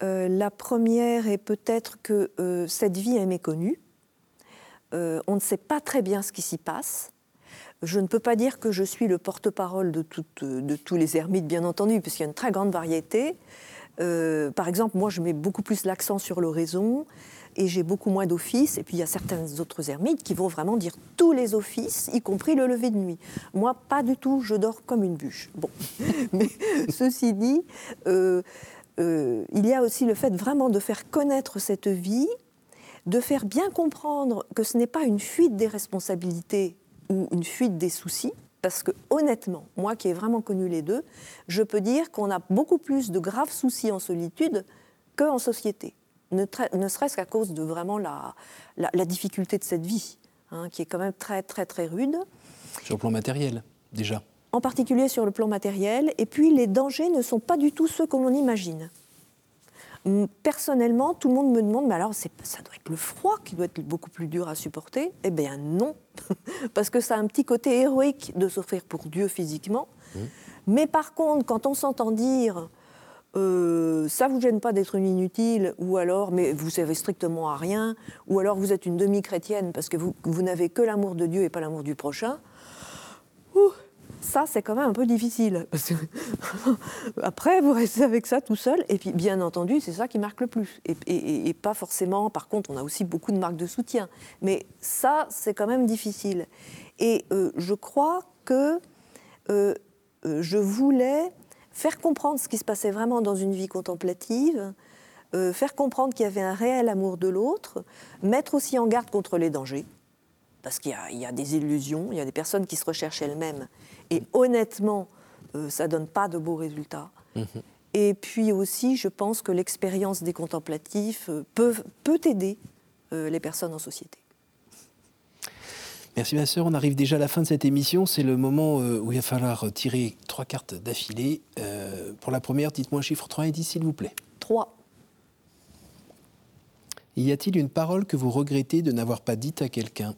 la 0.00 0.50
première 0.50 1.28
est 1.28 1.38
peut-être 1.38 2.02
que 2.02 2.32
cette 2.66 2.96
vie 2.96 3.16
est 3.16 3.26
méconnue. 3.26 3.78
on 4.92 5.34
ne 5.34 5.40
sait 5.40 5.58
pas 5.58 5.80
très 5.80 6.02
bien 6.02 6.22
ce 6.22 6.32
qui 6.32 6.42
s'y 6.42 6.58
passe. 6.58 7.13
Je 7.84 8.00
ne 8.00 8.06
peux 8.06 8.18
pas 8.18 8.36
dire 8.36 8.58
que 8.58 8.72
je 8.72 8.82
suis 8.82 9.06
le 9.06 9.18
porte-parole 9.18 9.92
de, 9.92 10.04
de, 10.40 10.76
tous 10.76 10.96
les 10.96 11.16
ermites, 11.16 11.46
bien 11.46 11.64
entendu, 11.64 12.00
puisqu'il 12.00 12.22
y 12.22 12.26
a 12.26 12.28
une 12.28 12.34
très 12.34 12.50
grande 12.50 12.72
variété. 12.72 13.36
Euh, 14.00 14.50
par 14.50 14.68
exemple, 14.68 14.96
moi, 14.96 15.10
je 15.10 15.20
mets 15.20 15.32
beaucoup 15.32 15.62
plus 15.62 15.84
l'accent 15.84 16.18
sur 16.18 16.40
l'oraison 16.40 17.06
et 17.56 17.68
j'ai 17.68 17.82
beaucoup 17.82 18.10
moins 18.10 18.26
d'offices. 18.26 18.78
Et 18.78 18.82
puis, 18.82 18.96
il 18.96 19.00
y 19.00 19.02
a 19.02 19.06
certains 19.06 19.60
autres 19.60 19.90
ermites 19.90 20.22
qui 20.22 20.34
vont 20.34 20.48
vraiment 20.48 20.76
dire 20.76 20.94
tous 21.16 21.32
les 21.32 21.54
offices, 21.54 22.10
y 22.12 22.20
compris 22.20 22.54
le 22.54 22.66
lever 22.66 22.90
de 22.90 22.96
nuit. 22.96 23.18
Moi, 23.52 23.76
pas 23.88 24.02
du 24.02 24.16
tout, 24.16 24.40
je 24.40 24.54
dors 24.54 24.84
comme 24.84 25.04
une 25.04 25.14
bûche. 25.14 25.50
Bon. 25.54 25.70
Mais 26.32 26.48
ceci 26.88 27.34
dit, 27.34 27.62
euh, 28.06 28.42
euh, 28.98 29.44
il 29.52 29.66
y 29.66 29.74
a 29.74 29.82
aussi 29.82 30.04
le 30.06 30.14
fait 30.14 30.34
vraiment 30.34 30.70
de 30.70 30.78
faire 30.78 31.08
connaître 31.10 31.58
cette 31.60 31.88
vie, 31.88 32.28
de 33.06 33.20
faire 33.20 33.44
bien 33.44 33.70
comprendre 33.70 34.46
que 34.54 34.62
ce 34.62 34.78
n'est 34.78 34.86
pas 34.86 35.02
une 35.02 35.20
fuite 35.20 35.56
des 35.56 35.66
responsabilités 35.66 36.76
ou 37.14 37.28
une 37.32 37.44
fuite 37.44 37.78
des 37.78 37.88
soucis, 37.88 38.32
parce 38.62 38.82
que 38.82 38.92
honnêtement, 39.10 39.66
moi 39.76 39.94
qui 39.94 40.08
ai 40.08 40.12
vraiment 40.14 40.40
connu 40.40 40.68
les 40.68 40.82
deux, 40.82 41.04
je 41.48 41.62
peux 41.62 41.80
dire 41.80 42.10
qu'on 42.10 42.30
a 42.30 42.40
beaucoup 42.50 42.78
plus 42.78 43.10
de 43.10 43.18
graves 43.18 43.52
soucis 43.52 43.92
en 43.92 43.98
solitude 43.98 44.64
qu'en 45.16 45.38
société, 45.38 45.94
ne, 46.32 46.46
serait-ce 46.88 47.14
qu'à 47.14 47.26
cause 47.26 47.52
de 47.52 47.62
vraiment 47.62 47.98
la, 47.98 48.34
la, 48.76 49.04
difficulté 49.04 49.58
de 49.58 49.64
cette 49.64 49.84
vie, 49.84 50.16
hein, 50.50 50.68
qui 50.70 50.82
est 50.82 50.86
quand 50.86 50.98
même 50.98 51.12
très 51.12 51.42
très 51.42 51.66
très 51.66 51.86
rude. 51.86 52.16
Sur 52.82 52.94
le 52.94 52.98
plan 52.98 53.10
matériel, 53.10 53.62
déjà 53.92 54.22
En 54.52 54.60
particulier 54.60 55.08
sur 55.08 55.24
le 55.24 55.30
plan 55.30 55.46
matériel, 55.46 56.12
et 56.18 56.26
puis 56.26 56.52
les 56.54 56.66
dangers 56.66 57.10
ne 57.10 57.22
sont 57.22 57.40
pas 57.40 57.56
du 57.56 57.70
tout 57.70 57.86
ceux 57.86 58.06
que 58.06 58.16
l'on 58.16 58.32
imagine. 58.32 58.90
Personnellement, 60.42 61.14
tout 61.14 61.28
le 61.28 61.34
monde 61.34 61.54
me 61.54 61.62
demande, 61.62 61.86
mais 61.86 61.94
alors 61.94 62.12
ça 62.12 62.28
doit 62.62 62.74
être 62.74 62.90
le 62.90 62.96
froid 62.96 63.36
qui 63.42 63.56
doit 63.56 63.64
être 63.64 63.80
beaucoup 63.80 64.10
plus 64.10 64.26
dur 64.26 64.48
à 64.48 64.54
supporter 64.54 65.12
Eh 65.22 65.30
bien 65.30 65.56
non, 65.56 65.94
parce 66.74 66.90
que 66.90 67.00
ça 67.00 67.16
a 67.16 67.18
un 67.18 67.26
petit 67.26 67.44
côté 67.44 67.80
héroïque 67.80 68.36
de 68.36 68.48
souffrir 68.48 68.82
pour 68.82 69.06
Dieu 69.06 69.28
physiquement. 69.28 69.88
Mmh. 70.14 70.18
Mais 70.66 70.86
par 70.86 71.14
contre, 71.14 71.46
quand 71.46 71.66
on 71.66 71.72
s'entend 71.72 72.10
dire, 72.10 72.68
euh, 73.36 74.06
ça 74.08 74.28
vous 74.28 74.40
gêne 74.40 74.60
pas 74.60 74.72
d'être 74.72 74.94
une 74.94 75.06
inutile, 75.06 75.74
ou 75.78 75.96
alors, 75.96 76.30
mais 76.30 76.52
vous 76.52 76.70
servez 76.70 76.94
strictement 76.94 77.50
à 77.50 77.56
rien, 77.56 77.96
ou 78.28 78.38
alors 78.38 78.56
vous 78.56 78.72
êtes 78.72 78.86
une 78.86 78.96
demi-chrétienne 78.96 79.72
parce 79.72 79.88
que 79.88 79.96
vous, 79.96 80.14
vous 80.22 80.42
n'avez 80.42 80.68
que 80.68 80.82
l'amour 80.82 81.14
de 81.14 81.26
Dieu 81.26 81.42
et 81.42 81.48
pas 81.48 81.60
l'amour 81.60 81.82
du 81.82 81.94
prochain, 81.94 82.38
ça, 84.24 84.44
c'est 84.46 84.62
quand 84.62 84.74
même 84.74 84.88
un 84.88 84.92
peu 84.92 85.06
difficile. 85.06 85.66
Après, 87.22 87.60
vous 87.60 87.72
restez 87.72 88.02
avec 88.02 88.26
ça 88.26 88.40
tout 88.40 88.56
seul. 88.56 88.84
Et 88.88 88.98
puis, 88.98 89.12
bien 89.12 89.40
entendu, 89.40 89.80
c'est 89.80 89.92
ça 89.92 90.08
qui 90.08 90.18
marque 90.18 90.40
le 90.40 90.46
plus. 90.46 90.80
Et, 91.06 91.54
pas 91.54 91.74
forcément, 91.74 92.30
par 92.30 92.48
contre, 92.48 92.70
on 92.70 92.76
a 92.76 92.82
aussi 92.82 93.04
beaucoup 93.04 93.32
de 93.32 93.38
marques 93.38 93.56
de 93.56 93.66
soutien. 93.66 94.08
Mais 94.42 94.66
ça, 94.80 95.26
c'est 95.30 95.54
quand 95.54 95.66
même 95.66 95.86
difficile. 95.86 96.46
Et 96.98 97.24
euh, 97.32 97.52
je 97.56 97.74
crois 97.74 98.22
que 98.44 98.80
euh, 99.50 99.74
euh, 100.24 100.42
je 100.42 100.58
voulais 100.58 101.30
faire 101.70 102.00
comprendre 102.00 102.40
ce 102.40 102.48
qui 102.48 102.56
se 102.56 102.64
passait 102.64 102.90
vraiment 102.90 103.20
dans 103.20 103.34
une 103.34 103.52
vie 103.52 103.68
contemplative, 103.68 104.72
faire 105.52 105.74
comprendre 105.74 106.14
qu'il 106.14 106.22
y 106.22 106.28
avait 106.28 106.40
un 106.40 106.54
réel 106.54 106.88
amour 106.88 107.16
de 107.16 107.26
l'autre, 107.26 107.84
mettre 108.22 108.54
aussi 108.54 108.78
en 108.78 108.86
garde 108.86 109.10
contre 109.10 109.36
les 109.36 109.50
dangers 109.50 109.84
parce 110.64 110.78
qu'il 110.78 110.96
y, 111.12 111.26
a 111.26 111.32
des 111.32 111.56
illusions, 111.56 112.08
il 112.10 112.16
y 112.16 112.20
a 112.20 112.24
des 112.24 112.32
personnes 112.32 112.66
qui 112.66 112.76
se 112.76 112.86
recherchent 112.86 113.20
elles-mêmes 113.20 113.68
et 114.10 114.22
honnêtement, 114.32 115.08
euh, 115.54 115.70
ça 115.70 115.88
donne 115.88 116.06
pas 116.06 116.28
de 116.28 116.38
beaux 116.38 116.56
résultats. 116.56 117.10
Mhm. 117.36 117.46
Et 117.94 118.14
puis 118.14 118.52
aussi, 118.52 118.96
je 118.96 119.08
pense 119.08 119.40
que 119.40 119.52
l'expérience 119.52 120.22
des 120.22 120.32
contemplatifs 120.32 121.28
euh, 121.28 121.44
peut, 121.54 121.74
peut 122.02 122.20
aider 122.24 122.58
euh, 123.12 123.30
les 123.30 123.40
personnes 123.40 123.72
en 123.72 123.78
société. 123.78 124.18
Merci 126.16 126.36
ma 126.36 126.46
sœur, 126.46 126.66
on 126.66 126.74
arrive 126.74 126.94
déjà 126.94 127.16
à 127.16 127.18
la 127.18 127.26
fin 127.26 127.42
de 127.42 127.46
cette 127.46 127.64
émission. 127.64 128.06
C'est 128.06 128.22
le 128.22 128.36
moment 128.36 128.76
où 128.76 129.10
il 129.10 129.16
va 129.16 129.22
falloir 129.22 129.72
tirer 129.72 130.16
trois 130.28 130.44
cartes 130.44 130.74
d'affilée. 130.74 131.42
pour 132.20 132.30
la 132.30 132.40
première, 132.40 132.70
dites-moi 132.70 133.00
un 133.00 133.02
chiffre 133.02 133.26
3 133.26 133.48
et 133.48 133.50
10 133.50 133.64
s'il 133.64 133.82
vous 133.82 133.92
plaît. 133.92 134.14
3. 134.38 134.76
Y 137.16 137.32
a-t-il 137.32 137.56
une 137.56 137.68
parole 137.68 138.04
que 138.04 138.16
vous 138.16 138.30
regrettez 138.30 138.80
de 138.80 138.92
n'avoir 138.92 139.22
pas 139.22 139.34
dite 139.34 139.60
à 139.60 139.68
quelqu'un? 139.68 140.14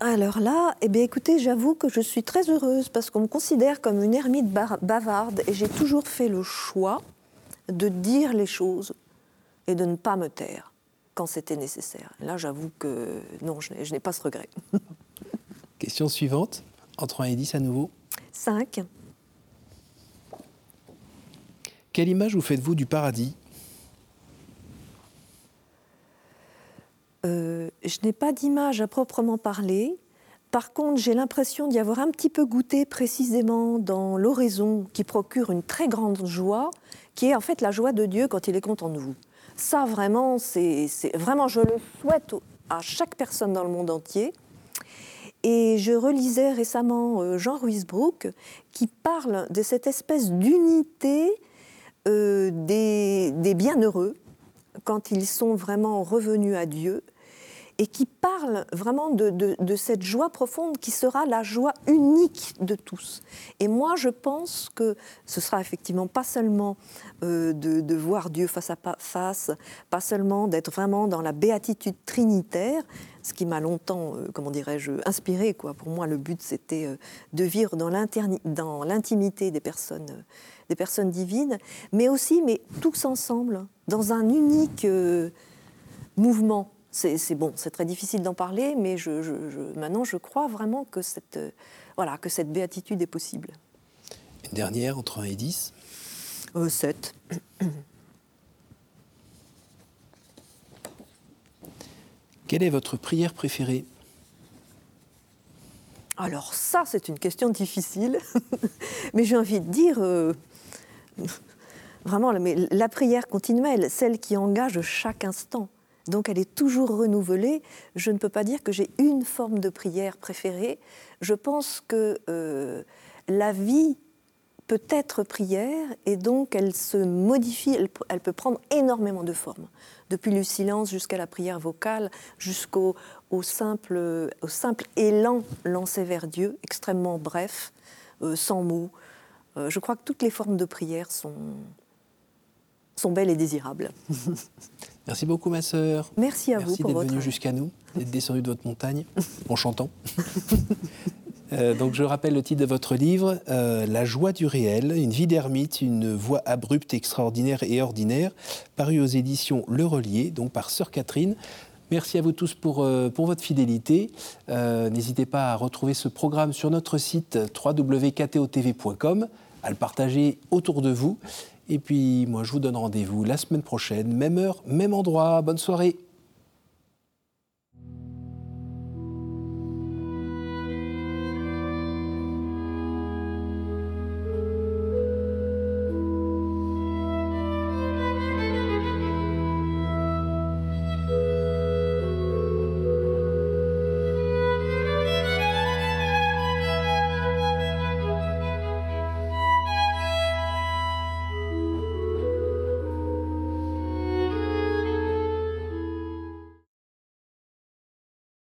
Alors 0.00 0.38
là, 0.38 0.76
eh 0.80 0.88
bien 0.88 1.02
écoutez, 1.02 1.40
j'avoue 1.40 1.74
que 1.74 1.88
je 1.88 2.00
suis 2.00 2.22
très 2.22 2.48
heureuse 2.48 2.88
parce 2.88 3.10
qu'on 3.10 3.20
me 3.20 3.26
considère 3.26 3.80
comme 3.80 4.00
une 4.02 4.14
ermite 4.14 4.46
bavarde 4.46 5.42
et 5.48 5.52
j'ai 5.52 5.68
toujours 5.68 6.06
fait 6.06 6.28
le 6.28 6.44
choix 6.44 7.02
de 7.68 7.88
dire 7.88 8.32
les 8.32 8.46
choses 8.46 8.92
et 9.66 9.74
de 9.74 9.84
ne 9.84 9.96
pas 9.96 10.16
me 10.16 10.28
taire. 10.28 10.72
quand 11.14 11.26
c'était 11.26 11.56
nécessaire. 11.56 12.12
Là, 12.20 12.36
j'avoue 12.36 12.70
que 12.78 13.20
non, 13.42 13.60
je 13.60 13.92
n'ai 13.92 13.98
pas 13.98 14.12
ce 14.12 14.22
regret. 14.22 14.48
Question 15.80 16.08
suivante, 16.08 16.62
entre 16.96 17.22
1 17.22 17.24
et 17.24 17.34
10 17.36 17.56
à 17.56 17.58
nouveau. 17.58 17.90
5. 18.32 18.82
Quelle 21.92 22.08
image 22.08 22.36
vous 22.36 22.40
faites-vous 22.40 22.76
du 22.76 22.86
paradis? 22.86 23.34
Euh, 27.26 27.68
Je 27.84 27.98
n'ai 28.04 28.12
pas 28.12 28.32
d'image 28.32 28.80
à 28.80 28.88
proprement 28.88 29.38
parler. 29.38 29.98
Par 30.50 30.72
contre, 30.72 31.00
j'ai 31.00 31.14
l'impression 31.14 31.68
d'y 31.68 31.78
avoir 31.78 31.98
un 31.98 32.10
petit 32.10 32.30
peu 32.30 32.46
goûté 32.46 32.86
précisément 32.86 33.78
dans 33.78 34.16
l'oraison 34.16 34.86
qui 34.92 35.04
procure 35.04 35.50
une 35.50 35.62
très 35.62 35.88
grande 35.88 36.24
joie, 36.24 36.70
qui 37.14 37.26
est 37.26 37.34
en 37.34 37.40
fait 37.40 37.60
la 37.60 37.70
joie 37.70 37.92
de 37.92 38.06
Dieu 38.06 38.28
quand 38.28 38.48
il 38.48 38.56
est 38.56 38.60
content 38.62 38.88
de 38.88 38.98
vous. 38.98 39.14
Ça, 39.56 39.84
vraiment, 39.84 40.38
c'est 40.38 40.88
vraiment, 41.14 41.48
je 41.48 41.60
le 41.60 41.76
souhaite 42.00 42.34
à 42.70 42.80
chaque 42.80 43.16
personne 43.16 43.52
dans 43.52 43.64
le 43.64 43.70
monde 43.70 43.90
entier. 43.90 44.32
Et 45.42 45.78
je 45.78 45.92
relisais 45.92 46.52
récemment 46.52 47.22
euh, 47.22 47.38
Jean 47.38 47.58
Ruisbrook 47.58 48.28
qui 48.72 48.86
parle 48.86 49.46
de 49.50 49.62
cette 49.62 49.86
espèce 49.86 50.32
d'unité 50.32 51.30
euh, 52.08 52.50
des, 52.52 53.30
des 53.32 53.54
bienheureux 53.54 54.14
quand 54.84 55.10
ils 55.10 55.26
sont 55.26 55.54
vraiment 55.54 56.02
revenus 56.02 56.56
à 56.56 56.66
Dieu 56.66 57.02
et 57.80 57.86
qui 57.86 58.06
parle 58.06 58.66
vraiment 58.72 59.10
de, 59.10 59.76
cette 59.76 60.02
joie 60.02 60.30
profonde 60.30 60.78
qui 60.78 60.90
sera 60.90 61.26
la 61.26 61.44
joie 61.44 61.72
unique 61.86 62.54
de 62.60 62.74
tous. 62.74 63.22
Et 63.60 63.68
moi, 63.68 63.94
je 63.96 64.08
pense 64.08 64.68
que 64.74 64.96
ce 65.26 65.40
sera 65.40 65.60
effectivement 65.60 66.08
pas 66.08 66.24
seulement 66.24 66.76
euh, 67.22 67.52
de, 67.52 67.94
voir 67.94 68.30
Dieu 68.30 68.48
face 68.48 68.70
à 68.70 68.76
face, 68.98 69.52
pas 69.90 70.00
sellement 70.00 70.48
d'être 70.48 70.72
vraiment 70.72 71.06
dans 71.06 71.22
la 71.22 71.30
béatitude 71.30 71.94
trinitaire, 72.04 72.82
ce 73.22 73.32
qui 73.32 73.46
m'a 73.46 73.60
longtemps, 73.60 74.16
euh, 74.16 74.28
comment 74.32 74.50
dirais-je, 74.50 74.92
inspiré. 75.06 75.54
Quoi. 75.54 75.74
Pour 75.74 75.88
moi, 75.90 76.08
le 76.08 76.16
but, 76.16 76.42
c'était 76.42 76.86
euh, 76.86 76.96
de 77.32 77.44
vivre 77.44 77.76
dans 77.76 77.90
l'intimité 77.90 79.52
des 79.52 79.60
personnes, 79.60 80.24
des 80.68 80.76
personnes 80.76 81.10
divines, 81.10 81.58
mais 81.92 82.08
aussi, 82.08 82.42
mais 82.42 82.60
tous 82.80 83.04
ensemble, 83.04 83.66
dans 83.86 84.12
un 84.12 84.28
unique 84.28 84.86
mouvement 86.16 86.72
c'est 86.90 87.34
bon, 87.34 87.52
c'est 87.56 87.70
très 87.70 87.84
difficile 87.84 88.22
d'en 88.22 88.34
parler, 88.34 88.74
mais 88.74 88.96
maintenant 89.76 90.04
je 90.04 90.16
crois 90.16 90.48
vraiment 90.48 90.84
que 90.84 91.02
cette, 91.02 91.38
voilà, 91.96 92.18
que 92.18 92.28
cette 92.28 92.50
béatitude 92.52 93.02
est 93.02 93.06
possible. 93.06 93.50
Une 94.44 94.56
dernière, 94.56 94.98
entre 94.98 95.20
1 95.20 95.24
et 95.24 95.36
10 95.36 95.74
euh, 96.56 96.68
7. 96.68 97.14
Quelle 102.46 102.62
est 102.62 102.70
votre 102.70 102.96
prière 102.96 103.34
préférée? 103.34 103.84
Alors 106.16 106.54
ça, 106.54 106.84
c'est 106.86 107.08
une 107.08 107.18
question 107.18 107.50
difficile, 107.50 108.18
mais 109.14 109.24
j'ai 109.24 109.36
envie 109.36 109.60
de 109.60 109.70
dire, 109.70 109.98
euh, 109.98 110.32
vraiment, 112.04 112.32
la 112.32 112.88
prière 112.88 113.28
continuelle, 113.28 113.90
celle 113.90 114.18
qui 114.18 114.36
engage 114.36 114.80
chaque 114.80 115.24
instant 115.24 115.68
donc 116.08 116.28
elle 116.28 116.38
est 116.38 116.54
toujours 116.54 116.96
renouvelée. 116.96 117.62
Je 117.96 118.10
ne 118.10 118.18
peux 118.18 118.28
pas 118.28 118.44
dire 118.44 118.62
que 118.62 118.72
j'ai 118.72 118.90
une 118.98 119.24
forme 119.24 119.58
de 119.58 119.68
prière 119.68 120.16
préférée. 120.16 120.78
Je 121.20 121.34
pense 121.34 121.82
que 121.86 122.18
euh, 122.28 122.82
la 123.28 123.52
vie 123.52 123.96
peut 124.66 124.80
être 124.90 125.22
prière 125.22 125.88
et 126.04 126.16
donc 126.16 126.54
elle 126.54 126.74
se 126.74 126.98
modifie, 126.98 127.76
elle, 128.08 128.20
peut 128.20 128.32
prendre 128.32 128.60
énormément 128.70 129.24
de 129.24 129.32
formes. 129.32 129.66
Depuis 130.10 130.30
le 130.30 130.44
silence 130.44 130.90
jusqu'à 130.90 131.16
la 131.16 131.26
prière 131.26 131.58
vocale, 131.58 132.10
jusqu'au 132.38 132.94
simple, 133.42 134.30
au 134.42 134.48
simple 134.48 134.84
élan 134.96 135.40
lancé 135.64 136.04
vers 136.04 136.26
Dieu, 136.26 136.58
extrêmement 136.62 137.18
bref, 137.18 137.72
euh, 138.22 138.36
sans 138.36 138.62
mots. 138.62 138.90
Euh, 139.56 139.70
je 139.70 139.78
crois 139.78 139.96
que 139.96 140.02
toutes 140.04 140.22
les 140.22 140.30
formes 140.30 140.58
de 140.58 140.66
prière 140.66 141.10
sont, 141.10 141.34
sont 142.98 143.12
belles 143.12 143.30
et 143.30 143.36
désirables. 143.36 143.90
Merci 145.06 145.24
beaucoup, 145.24 145.48
ma 145.48 145.62
sœur. 145.62 146.10
Merci 146.16 146.52
à 146.52 146.58
vous 146.58 146.76
pour 146.76 146.90
votre... 146.90 147.00
d'être 147.00 147.12
venue 147.12 147.22
jusqu'à 147.22 147.52
nous, 147.52 147.70
d'être 147.94 148.10
descendue 148.10 148.42
de 148.42 148.50
votre 148.50 148.66
montagne 148.66 149.04
en 149.48 149.56
chantant. 149.56 149.88
Euh, 151.54 151.74
donc 151.74 151.94
je 151.94 152.02
rappelle 152.02 152.34
le 152.34 152.42
titre 152.42 152.60
de 152.60 152.66
votre 152.66 152.94
livre, 152.94 153.38
euh, 153.48 153.86
La 153.86 154.04
joie 154.04 154.34
du 154.34 154.44
réel, 154.44 154.92
une 154.94 155.12
vie 155.12 155.26
d'ermite, 155.26 155.80
une 155.80 156.14
voix 156.14 156.42
abrupte, 156.44 156.92
extraordinaire 156.92 157.62
et 157.62 157.80
ordinaire, 157.80 158.32
paru 158.76 159.00
aux 159.00 159.06
éditions 159.06 159.64
Le 159.66 159.86
Relier, 159.86 160.30
donc 160.30 160.52
par 160.52 160.68
Sœur 160.68 160.90
Catherine. 160.90 161.36
Merci 161.90 162.18
à 162.18 162.20
vous 162.20 162.32
tous 162.32 162.52
pour, 162.52 162.84
euh, 162.84 163.08
pour 163.08 163.24
votre 163.24 163.42
fidélité. 163.42 164.10
N'hésitez 164.48 165.24
pas 165.24 165.52
à 165.52 165.56
retrouver 165.56 165.94
ce 165.94 166.08
programme 166.08 166.52
sur 166.52 166.70
notre 166.70 166.98
site 166.98 167.38
www.ktotv.com, 167.64 169.26
à 169.62 169.70
le 169.70 169.76
partager 169.76 170.36
autour 170.50 170.82
de 170.82 170.90
vous. 170.90 171.16
Et 171.68 171.78
puis 171.78 172.26
moi, 172.26 172.44
je 172.44 172.52
vous 172.52 172.60
donne 172.60 172.76
rendez-vous 172.76 173.24
la 173.24 173.36
semaine 173.36 173.62
prochaine, 173.62 174.12
même 174.12 174.38
heure, 174.38 174.62
même 174.66 174.94
endroit. 174.94 175.42
Bonne 175.42 175.58
soirée. 175.58 175.96